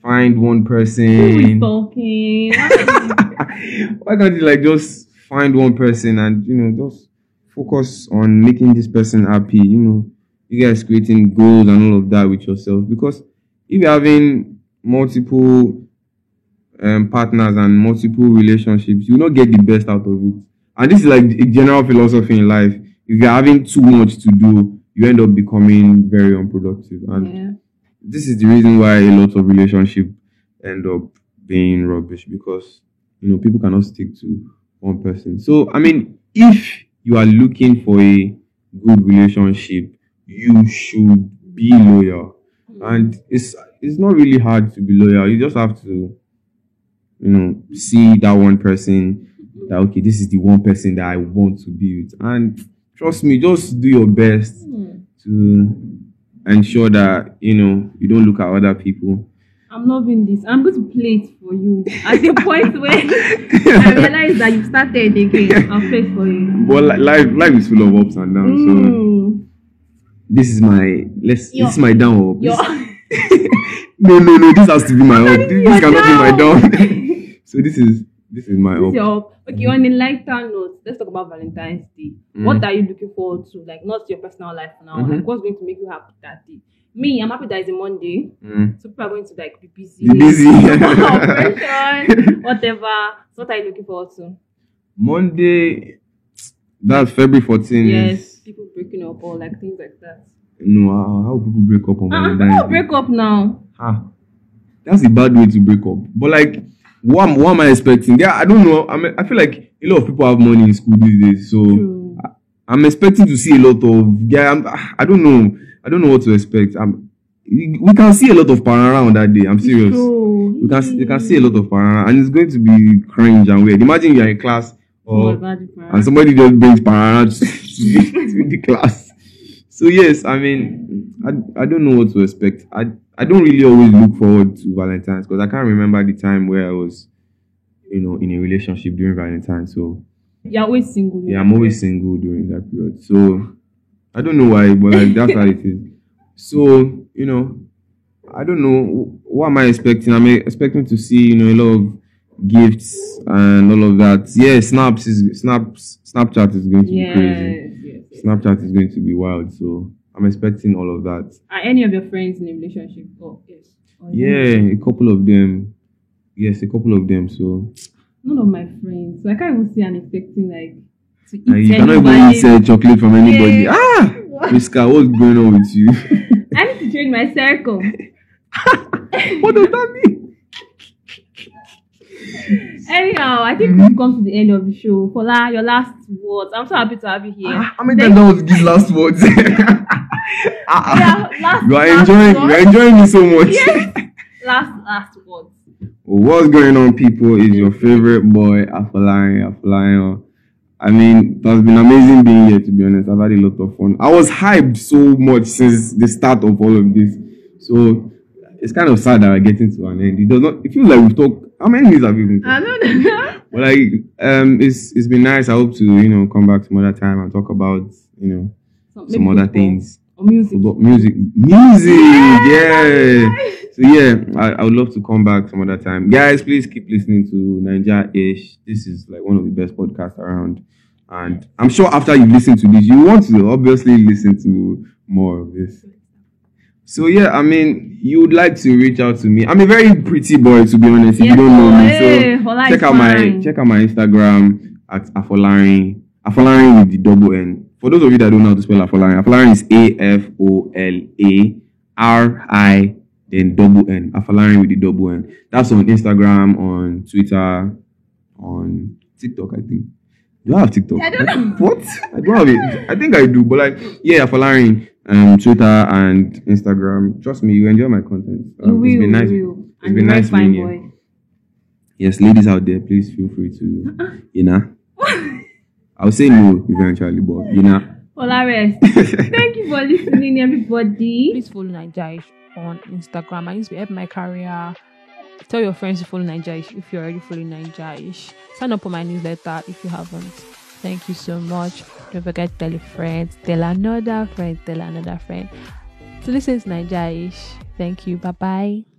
find 0.03 0.41
one 0.41 0.65
person? 0.65 1.61
talking? 1.61 2.53
Why 4.03 4.17
can't 4.17 4.37
you 4.37 4.43
like 4.43 4.63
just 4.63 5.11
find 5.29 5.55
one 5.55 5.77
person 5.77 6.19
and 6.19 6.45
you 6.47 6.55
know 6.55 6.89
just 6.89 7.09
focus 7.55 8.09
on 8.13 8.41
making 8.43 8.75
this 8.75 8.87
person 8.87 9.25
happy? 9.25 9.59
You 9.59 9.79
know, 9.79 10.11
you 10.49 10.67
guys 10.67 10.85
creating 10.85 11.33
goals 11.33 11.69
and 11.69 11.93
all 11.93 11.99
of 12.01 12.11
that 12.11 12.25
with 12.25 12.43
yourself. 12.43 12.85
Because 12.89 13.23
if 13.69 13.83
you're 13.83 13.91
having 13.91 14.58
multiple 14.89 15.83
um, 16.83 17.09
partners 17.11 17.57
and 17.57 17.77
multiple 17.79 18.25
relationships, 18.29 19.07
you 19.09 19.15
will 19.15 19.29
not 19.29 19.35
get 19.35 19.51
the 19.53 19.63
best 19.63 19.89
out 19.89 20.07
of 20.07 20.13
it. 20.25 20.35
And 20.77 20.91
this 20.91 21.01
is 21.01 21.07
like 21.07 21.25
a 21.25 21.47
general 21.47 21.85
philosophy 21.85 22.39
in 22.39 22.49
life. 22.49 22.75
If 23.07 23.21
you're 23.21 23.31
having 23.31 23.65
too 23.65 23.81
much 23.83 24.19
to 24.19 24.29
do, 24.39 24.81
you 24.95 25.09
end 25.09 25.21
up 25.21 25.35
becoming 25.35 26.09
very 26.09 26.37
unproductive. 26.37 27.03
And 27.09 27.37
yeah. 27.37 27.51
this 28.03 28.29
is 28.29 28.39
the 28.39 28.47
reason 28.47 28.79
why 28.79 28.99
a 28.99 29.11
lot 29.11 29.37
of 29.37 29.47
relationships 29.47 30.11
end 30.65 30.87
up 30.87 31.03
being 31.47 31.87
rubbish 31.87 32.27
because 32.27 32.81
you 33.21 33.29
know 33.29 33.39
people 33.39 33.61
cannot 33.61 33.85
stick 33.85 34.19
to 34.21 34.51
one 34.81 35.03
person. 35.03 35.41
So 35.41 35.71
I 35.73 35.79
mean, 35.79 36.19
if 36.35 36.85
you 37.03 37.17
are 37.17 37.27
looking 37.27 37.85
for 37.85 38.01
a 38.01 38.37
good 38.87 39.05
relationship, 39.05 39.93
you 40.27 40.69
should 40.69 41.55
be 41.55 41.73
loyal, 41.73 42.37
and 42.83 43.17
it's 43.29 43.55
it's 43.81 43.99
not 43.99 44.15
really 44.15 44.39
hard 44.39 44.73
to 44.75 44.81
be 44.81 44.95
loyal. 44.95 45.29
You 45.29 45.39
just 45.39 45.57
have 45.57 45.81
to, 45.83 45.89
you 47.21 47.29
know, 47.31 47.63
see 47.73 48.17
that 48.19 48.33
one 48.33 48.59
person 48.59 49.25
that 49.69 49.77
okay, 49.77 50.01
this 50.01 50.21
is 50.21 50.29
the 50.29 50.39
one 50.39 50.63
person 50.63 50.95
that 50.97 51.07
I 51.07 51.17
want 51.17 51.61
to 51.65 51.71
be 51.71 52.03
with, 52.03 52.15
and 52.21 52.59
trust 52.97 53.25
me, 53.25 53.39
just 53.39 53.81
do 53.81 53.89
your 53.89 54.07
best 54.07 54.55
Hmm. 54.65 54.99
to 55.25 55.99
ensure 56.47 56.89
that 56.91 57.37
you 57.41 57.55
know 57.55 57.91
you 57.99 58.09
don't 58.09 58.25
look 58.25 58.41
at 58.41 58.49
other 58.49 58.75
people. 58.75 59.29
I'm 59.71 59.87
loving 59.87 60.25
this. 60.25 60.45
I'm 60.49 60.63
going 60.63 60.75
to 60.77 60.91
play 60.91 61.17
it 61.23 61.31
for 61.43 61.53
you. 61.53 61.85
At 62.07 62.23
the 62.23 62.33
point 62.43 62.81
where 62.81 62.91
I 62.93 63.93
realize 63.95 64.39
that 64.39 64.53
you've 64.55 64.65
started 64.67 65.15
again, 65.15 65.71
I'll 65.71 65.81
play 65.81 65.99
it 66.09 66.15
for 66.15 66.27
you. 66.27 66.65
But 66.67 66.85
li- 66.85 66.97
life 66.97 67.27
life 67.35 67.53
is 67.53 67.69
full 67.69 67.83
of 67.87 67.95
ups 68.07 68.17
and 68.17 68.35
downs. 68.35 68.61
So 68.61 68.75
Mm. 68.75 69.48
This 70.29 70.49
is 70.51 70.61
my 70.61 71.07
let's 71.23 71.53
Your- 71.55 71.67
this 71.67 71.75
is 71.77 71.79
my 71.79 71.93
down 71.93 72.31
up. 72.31 72.37
Your, 72.43 72.57
no 73.99 74.19
no 74.19 74.37
no 74.37 74.53
this 74.55 74.69
has 74.69 74.85
to 74.85 74.97
be 74.97 75.03
my 75.05 75.21
up. 75.23 75.49
This, 75.49 75.65
this 75.65 75.81
cannot 75.81 76.05
be 76.05 76.15
my 76.15 76.31
down. 76.37 76.71
down. 76.71 77.37
so 77.45 77.59
this 77.61 77.79
is 77.79 78.05
this 78.31 78.47
is 78.49 78.59
my 78.59 78.75
This 78.75 78.89
up. 78.89 78.95
your 78.95 79.33
okay. 79.49 79.67
On 79.67 79.85
a 79.85 79.89
lighter 79.91 80.49
note, 80.51 80.81
let's 80.85 80.99
talk 80.99 81.09
about 81.09 81.31
Valentine's 81.31 81.87
Day. 81.97 82.13
Mm. 82.37 82.45
What 82.45 82.63
are 82.65 82.73
you 82.73 82.83
looking 82.83 83.11
forward 83.17 83.47
to? 83.53 83.65
Like, 83.67 83.85
not 83.87 84.09
your 84.11 84.19
personal 84.19 84.55
life 84.55 84.73
now. 84.85 84.97
Mhm. 84.99 85.11
Like, 85.17 85.25
what's 85.27 85.41
going 85.43 85.57
to 85.57 85.65
make 85.65 85.79
you 85.79 85.89
happy 85.89 86.13
that 86.23 86.47
day? 86.47 86.61
Me, 86.95 87.23
I'm 87.23 87.31
happy 87.31 87.47
that 87.47 87.61
it's 87.61 87.69
a 87.71 87.73
Monday. 87.73 88.31
Mm. 88.45 88.83
So 88.83 88.89
people 88.91 89.05
are 89.07 89.09
going 89.09 89.27
to 89.27 89.35
like 89.35 89.59
be 89.61 89.69
busy. 89.69 90.09
Be 90.09 90.19
busy. 90.19 90.49
Operation, 90.49 92.43
whatever. 92.43 92.87
So 93.35 93.43
what 93.45 93.51
are 93.51 93.57
you 93.57 93.65
looking 93.71 93.85
forward 93.85 94.11
to? 94.17 94.37
Monday, 94.97 95.99
that's 96.83 97.11
February 97.13 97.47
14th. 97.47 97.89
Yes, 97.91 98.38
people 98.49 98.67
breaking 98.75 99.05
up 99.05 99.23
or 99.23 99.37
like 99.37 99.61
things 99.61 99.79
like 99.79 100.01
that. 100.01 100.25
No, 100.61 100.91
how, 100.91 101.23
how 101.27 101.39
people 101.39 101.61
break 101.61 101.83
up 101.87 102.01
on 102.03 102.13
Uh, 102.13 102.23
Valentine's 102.23 102.63
Day? 102.63 102.69
break 102.69 102.93
up 102.95 103.09
now. 103.11 103.63
Ah, 103.79 104.05
that's 104.85 105.05
a 105.05 105.11
bad 105.11 105.37
way 105.37 105.47
to 105.47 105.61
break 105.61 105.85
up. 105.85 105.99
But 106.17 106.31
like, 106.31 106.63
what, 107.03 107.29
am- 107.29 107.37
what 107.37 107.51
am 107.51 107.61
I 107.61 107.67
expecting? 107.69 108.19
Yeah, 108.19 108.35
I 108.35 108.45
don't 108.47 108.65
know. 108.65 108.89
I 108.89 108.97
mean, 108.97 109.15
I 109.19 109.25
feel 109.25 109.37
like 109.37 109.73
a 109.83 109.87
lot 109.87 109.99
of 109.99 110.07
people 110.07 110.27
have 110.27 110.39
money 110.41 110.63
in 110.65 110.73
school 110.75 110.97
these 110.97 111.23
days, 111.23 111.51
so 111.51 111.63
True. 111.65 112.19
I'm 112.67 112.85
expecting 112.87 113.27
to 113.27 113.37
see 113.37 113.55
a 113.55 113.59
lot 113.59 113.83
of 113.85 114.21
yeah. 114.33 114.51
I'm, 114.51 114.67
I 114.99 115.05
don't 115.05 115.23
know. 115.23 115.59
I 115.85 115.91
don't 115.91 116.01
know 116.01 116.09
what 116.11 116.23
to 116.23 116.33
expect. 116.33 116.75
I'm, 116.77 117.11
we 117.51 117.93
can 117.95 118.13
see 118.15 118.31
a 118.31 118.35
lot 118.35 118.49
of 118.51 118.65
para 118.65 118.97
on 119.05 119.13
that 119.13 119.31
day. 119.33 119.47
I'm 119.47 119.61
serious. 119.61 119.95
True. 119.95 120.59
We 120.63 120.69
can 120.69 120.97
we 120.97 121.07
can 121.07 121.21
see 121.21 121.37
a 121.37 121.41
lot 121.41 121.55
of 121.57 121.69
para, 121.71 122.09
and 122.09 122.19
it's 122.19 122.31
going 122.31 122.51
to 122.51 122.59
be 122.59 123.01
cringe 123.09 123.49
and 123.49 123.63
weird. 123.65 123.83
Imagine 123.83 124.15
you're 124.17 124.29
in 124.29 124.39
class 124.39 124.75
Oh, 125.11 125.29
or 125.29 125.43
and 125.95 126.05
somebody 126.05 126.35
just 126.35 126.59
brings 126.61 126.81
para 126.81 127.25
to 127.79 128.49
the 128.49 128.59
class. 128.59 129.11
So 129.69 129.87
yes, 129.87 130.25
I 130.25 130.39
mean, 130.39 131.15
I, 131.25 131.63
I 131.63 131.67
don't 131.67 131.85
know 131.85 131.97
what 131.97 132.13
to 132.13 132.21
expect. 132.21 132.65
I 132.73 132.87
I 133.17 133.25
don't 133.25 133.43
really 133.43 133.65
always 133.65 133.91
look 133.93 134.17
forward 134.19 134.57
to 134.59 134.75
Valentine's 134.75 135.27
because 135.27 135.41
I 135.41 135.47
can't 135.51 135.67
remember 135.67 136.05
the 136.05 136.15
time 136.21 136.47
where 136.49 136.69
I 136.69 136.73
was, 136.73 137.09
you 137.91 138.01
know, 138.01 138.17
in 138.17 138.31
a 138.33 138.39
relationship 138.39 138.97
during 138.97 139.17
Valentine's. 139.17 139.75
So 139.75 140.03
You're 140.45 140.65
always 140.65 140.93
single. 140.93 141.23
yeah, 141.27 141.41
I'm 141.41 141.53
always 141.53 141.81
single 141.81 142.17
during 142.17 142.49
that 142.51 142.71
period. 142.71 143.03
So 143.05 143.55
I 144.15 144.23
don't 144.23 144.39
know 144.39 144.49
why, 144.51 144.75
but 144.75 144.93
like 144.95 145.15
that's 145.15 145.33
how 145.35 145.47
it 145.47 145.61
is. 145.65 145.81
So 146.37 147.07
you 147.15 147.27
know, 147.27 147.59
I 148.35 148.45
don't 148.45 148.63
know 148.63 149.19
what 149.25 149.47
am 149.47 149.59
I 149.59 149.65
expecting. 149.65 150.13
I'm 150.13 150.27
expecting 150.27 150.87
to 150.87 150.97
see 150.97 151.29
you 151.29 151.37
know 151.37 151.53
a 151.53 151.57
lot 151.63 151.75
of 151.77 152.49
gifts 152.49 152.97
and 153.27 153.71
all 153.73 153.91
of 153.91 153.99
that. 153.99 154.31
Yeah, 154.35 154.61
snaps 154.61 155.07
is 155.07 155.41
snaps 155.41 155.99
Snapchat 156.05 156.55
is 156.55 156.67
going 156.67 156.87
to 156.87 156.93
be 156.93 157.13
crazy. 157.13 157.68
Snapchat 158.23 158.65
is 158.65 158.73
going 158.73 158.91
to 158.95 159.01
be 159.01 159.15
wild. 159.15 159.53
So 159.53 159.91
I'm 160.15 160.27
expecting 160.27 160.75
all 160.75 160.97
of 160.97 161.05
that. 161.05 161.39
Are 161.51 161.61
any 161.61 161.85
of 161.85 161.93
your 161.93 162.09
friends 162.09 162.41
in 162.41 162.49
a 162.49 162.53
relationship? 162.53 163.07
Oh, 163.23 163.43
yes. 163.47 163.67
Or 164.01 164.11
Yeah, 164.13 164.73
a 164.73 164.77
couple 164.77 165.11
of 165.13 165.25
them. 165.25 165.75
Yes, 166.37 166.63
a 166.63 166.67
couple 166.67 166.97
of 166.97 167.09
them. 167.09 167.29
So 167.29 167.73
None 168.25 168.39
of 168.39 168.47
my 168.49 168.67
friends. 168.83 169.23
So 169.23 169.31
I 169.31 169.35
can't 169.35 169.55
even 169.55 169.75
see 169.75 169.83
and 169.83 169.97
expecting 169.97 170.51
like 170.51 170.77
to 171.31 171.37
eat 171.37 171.47
and 171.47 171.67
you 171.67 171.75
cannot 171.75 171.97
even 171.97 172.31
eat 172.33 172.45
uh, 172.45 172.61
chocolate 172.61 172.99
from 173.01 173.15
anybody. 173.15 173.63
Yeah. 173.63 173.75
Ah, 173.75 174.51
Miska, 174.51 174.87
what's 174.89 175.09
going 175.09 175.39
on 175.39 175.53
with 175.55 175.75
you? 175.75 175.89
I 176.57 176.65
need 176.65 176.79
to 176.81 176.93
change 176.93 177.11
my 177.11 177.33
circle. 177.35 177.79
what 179.41 179.55
does 179.55 179.67
that 179.67 180.01
mean? 180.05 180.18
Anyhow, 182.91 183.43
I 183.43 183.55
think 183.57 183.79
we've 183.79 183.97
come 183.97 184.17
to 184.17 184.23
the 184.23 184.39
end 184.39 184.51
of 184.51 184.67
the 184.67 184.75
show. 184.75 185.11
Fola, 185.15 185.53
your 185.53 185.63
last 185.63 185.95
words. 186.09 186.51
I'm 186.55 186.67
so 186.67 186.75
happy 186.77 186.97
to 186.97 187.09
have 187.09 187.25
you 187.27 187.33
here. 187.33 187.53
Ah, 187.55 187.75
How 187.77 187.85
many 187.85 188.01
times 188.01 188.17
I 188.17 188.33
was 188.33 188.43
give 188.43 188.61
last 188.63 188.91
words? 188.91 189.23
Ah, 190.71 190.85
ah. 190.85 190.99
Yeah, 190.99 191.41
last, 191.41 191.67
you 191.69 191.77
are 191.77 191.87
last 191.87 192.09
enjoying 192.09 192.35
You 192.37 192.55
are 192.55 192.59
enjoying 192.61 193.01
me 193.01 193.07
so 193.07 193.25
much. 193.25 193.49
Yes. 193.49 193.95
Last, 194.45 194.85
last 194.85 195.19
words. 195.27 195.49
What's 196.05 196.49
going 196.49 196.77
on, 196.77 196.95
people? 196.97 197.41
Is 197.41 197.49
your 197.57 197.71
favorite 197.73 198.23
boy 198.31 198.65
Afolayan 198.67 199.53
Afolayan? 199.55 200.23
I 200.81 200.91
mean, 200.91 201.41
it 201.43 201.49
has 201.49 201.61
been 201.63 201.77
amazing 201.77 202.25
being 202.25 202.49
here. 202.49 202.61
To 202.61 202.71
be 202.71 202.85
honest, 202.85 203.09
I've 203.09 203.19
had 203.19 203.33
a 203.33 203.37
lot 203.37 203.59
of 203.63 203.77
fun. 203.77 203.97
I 204.01 204.11
was 204.11 204.31
hyped 204.31 204.77
so 204.77 204.97
much 205.17 205.47
since 205.47 205.93
the 205.95 206.07
start 206.09 206.45
of 206.45 206.61
all 206.61 206.77
of 206.77 206.95
this, 206.95 207.15
so 207.59 208.11
it's 208.61 208.73
kind 208.73 208.89
of 208.89 208.99
sad 209.01 209.23
that 209.23 209.29
we're 209.31 209.41
getting 209.41 209.75
to 209.77 209.87
an 209.89 210.01
end. 210.01 210.19
It 210.21 210.29
does 210.29 210.41
not. 210.41 210.65
It 210.65 210.73
feels 210.73 210.89
like 210.89 211.01
we've 211.01 211.17
talked. 211.17 211.47
How 211.61 211.67
many 211.67 211.91
years 211.91 212.05
have 212.05 212.17
you 212.17 212.27
been? 212.27 212.45
I 212.45 212.61
don't 212.61 213.03
know. 213.03 213.35
But 213.51 213.61
like, 213.63 213.93
um, 214.21 214.61
it's 214.61 214.93
it's 214.93 215.09
been 215.09 215.23
nice. 215.23 215.49
I 215.49 215.53
hope 215.53 215.75
to 215.77 215.85
you 215.85 216.09
know 216.09 216.27
come 216.31 216.47
back 216.47 216.65
some 216.67 216.77
other 216.77 216.93
time 216.93 217.21
and 217.21 217.33
talk 217.33 217.49
about 217.49 217.91
you 218.21 218.29
know 218.29 219.07
some 219.09 219.27
other 219.29 219.47
things. 219.47 219.99
Or 220.17 220.25
music. 220.25 220.59
About 220.59 220.79
music, 220.79 221.15
music, 221.35 221.99
yeah. 222.47 223.35
So 223.79 223.83
yeah, 223.83 224.17
I, 224.37 224.53
I 224.55 224.65
would 224.65 224.73
love 224.73 224.93
to 224.95 225.01
come 225.01 225.23
back 225.23 225.49
some 225.49 225.63
other 225.63 225.77
time. 225.77 226.11
Guys, 226.11 226.43
please 226.43 226.67
keep 226.67 226.91
listening 226.91 227.31
to 227.31 227.37
Nigerish. 227.63 228.57
This 228.67 228.89
is 228.89 229.07
like 229.09 229.23
one 229.23 229.37
of 229.37 229.45
the 229.45 229.51
best 229.51 229.77
podcasts 229.77 230.19
around. 230.19 230.65
And 231.09 231.47
I'm 231.61 231.69
sure 231.69 231.87
after 231.87 232.17
you 232.17 232.27
listen 232.27 232.57
to 232.57 232.67
this, 232.67 232.85
you 232.85 233.01
want 233.05 233.29
to 233.29 233.51
obviously 233.51 233.97
listen 233.97 234.37
to 234.43 234.85
more 235.07 235.39
of 235.41 235.55
this. 235.55 235.85
So 236.89 237.05
yeah, 237.07 237.37
I 237.37 237.43
mean, 237.43 237.99
you 238.01 238.23
would 238.23 238.33
like 238.33 238.57
to 238.63 238.75
reach 238.75 238.99
out 238.99 239.19
to 239.19 239.27
me. 239.27 239.47
I'm 239.47 239.61
a 239.61 239.67
very 239.67 239.95
pretty 239.95 240.39
boy, 240.39 240.65
to 240.65 240.79
be 240.79 240.89
honest. 240.89 241.21
If 241.21 241.27
you 241.27 241.37
don't 241.37 241.55
know 241.59 241.71
me, 241.71 241.87
hey, 241.87 242.39
so 242.39 242.45
Fola 242.45 242.67
check 242.67 242.83
out 242.83 242.95
my 242.95 243.41
check 243.43 243.59
out 243.59 243.67
my 243.67 243.81
Instagram 243.81 244.79
at 244.89 245.05
Afolarin. 245.13 246.01
Afolarin 246.27 246.81
with 246.81 246.91
the 246.91 246.97
double 246.97 247.35
N. 247.35 247.69
For 247.79 247.91
those 247.91 248.03
of 248.03 248.11
you 248.11 248.17
that 248.17 248.31
don't 248.31 248.43
know 248.43 248.49
how 248.49 248.55
to 248.55 248.63
spell 248.63 248.79
Afolarin, 248.79 249.23
Afolarin 249.23 249.53
is 249.53 249.65
A 249.71 250.01
F 250.01 250.33
O 250.41 250.73
L 250.75 251.01
A 251.21 251.57
R 251.99 252.47
I 252.49 252.95
then 253.29 253.55
double 253.55 253.91
N. 253.91 254.11
Afolarin 254.13 254.59
with 254.59 254.71
the 254.71 254.77
double 254.77 255.11
N. 255.11 255.37
That's 255.51 255.71
on 255.73 255.87
Instagram, 255.89 256.59
on 256.59 257.05
Twitter, 257.07 257.77
on 258.39 258.97
TikTok, 259.21 259.51
I 259.53 259.61
think. 259.61 259.85
Do 260.47 260.57
I 260.57 260.61
have 260.61 260.71
TikTok? 260.71 261.03
I 261.03 261.11
don't 261.11 261.27
know. 261.27 261.67
What? 261.67 261.85
I 262.15 262.21
don't 262.23 262.35
have 262.35 262.49
it. 262.49 262.89
I 262.89 262.97
think 262.97 263.15
I 263.15 263.27
do, 263.27 263.45
but 263.45 263.59
like, 263.59 263.79
yeah, 264.03 264.25
Afolarin, 264.25 264.88
um, 265.09 265.39
Twitter 265.39 265.65
and 265.65 266.35
Instagram. 266.47 267.23
Trust 267.23 267.43
me, 267.43 267.55
you 267.55 267.69
enjoy 267.69 267.89
my 267.89 268.01
content. 268.01 268.47
You 268.59 268.65
Um, 268.65 268.81
will, 268.81 268.87
it's 268.91 268.99
been 269.01 269.11
nice. 269.13 269.31
you 269.31 269.47
will. 269.49 269.65
It's 269.81 269.87
And 269.87 269.95
been 269.95 270.05
you're 270.07 270.15
nice 270.15 270.31
fine 270.31 270.53
being 270.53 270.55
here. 270.55 270.67
boy. 270.81 270.93
Yes, 271.99 272.21
ladies 272.21 272.47
out 272.47 272.65
there, 272.65 272.81
please 272.81 273.13
feel 273.15 273.29
free 273.29 273.51
to, 273.59 274.23
you 274.33 274.45
know. 274.45 274.63
I'll 275.97 276.13
say 276.13 276.29
no 276.29 276.65
eventually, 276.69 277.21
but 277.21 277.53
you 277.53 277.63
know. 277.63 277.81
Fola 278.17 278.47
rest. 278.47 278.79
Thank 279.35 279.57
you 279.57 279.69
for 279.69 279.83
listening, 279.83 280.41
everybody. 280.41 281.31
Please 281.33 281.49
follow 281.49 281.65
Nigerish 281.65 282.25
on 282.57 282.79
Instagram. 282.91 283.49
I 283.49 283.53
used 283.55 283.71
to 283.71 283.77
help 283.77 283.91
my 283.91 284.07
career. 284.07 284.75
Tell 285.49 285.61
your 285.61 285.73
friends 285.75 286.01
to 286.01 286.05
follow 286.07 286.25
Nigerish 286.25 286.77
if 286.77 286.93
you're 286.93 287.03
already 287.03 287.21
following 287.21 287.51
Nigerish. 287.51 288.33
Sign 288.59 288.73
up 288.73 288.83
for 288.83 288.91
my 288.91 289.03
newsletter 289.03 289.63
if 289.69 289.83
you 289.83 289.91
haven't. 289.91 290.33
Thank 290.83 291.09
you 291.09 291.15
so 291.15 291.41
much. 291.41 291.85
Don't 292.11 292.23
forget 292.23 292.51
to 292.51 292.57
tell 292.59 292.75
a 292.75 292.79
friend, 292.79 293.29
tell 293.45 293.63
another 293.63 294.29
friend, 294.35 294.59
tell 294.65 294.81
another 294.81 295.19
friend. 295.27 295.49
So 296.23 296.33
this 296.33 296.49
is 296.49 296.65
Nigerish. 296.65 297.39
Thank 297.77 298.07
you. 298.07 298.17
Bye 298.17 298.33
bye. 298.33 298.98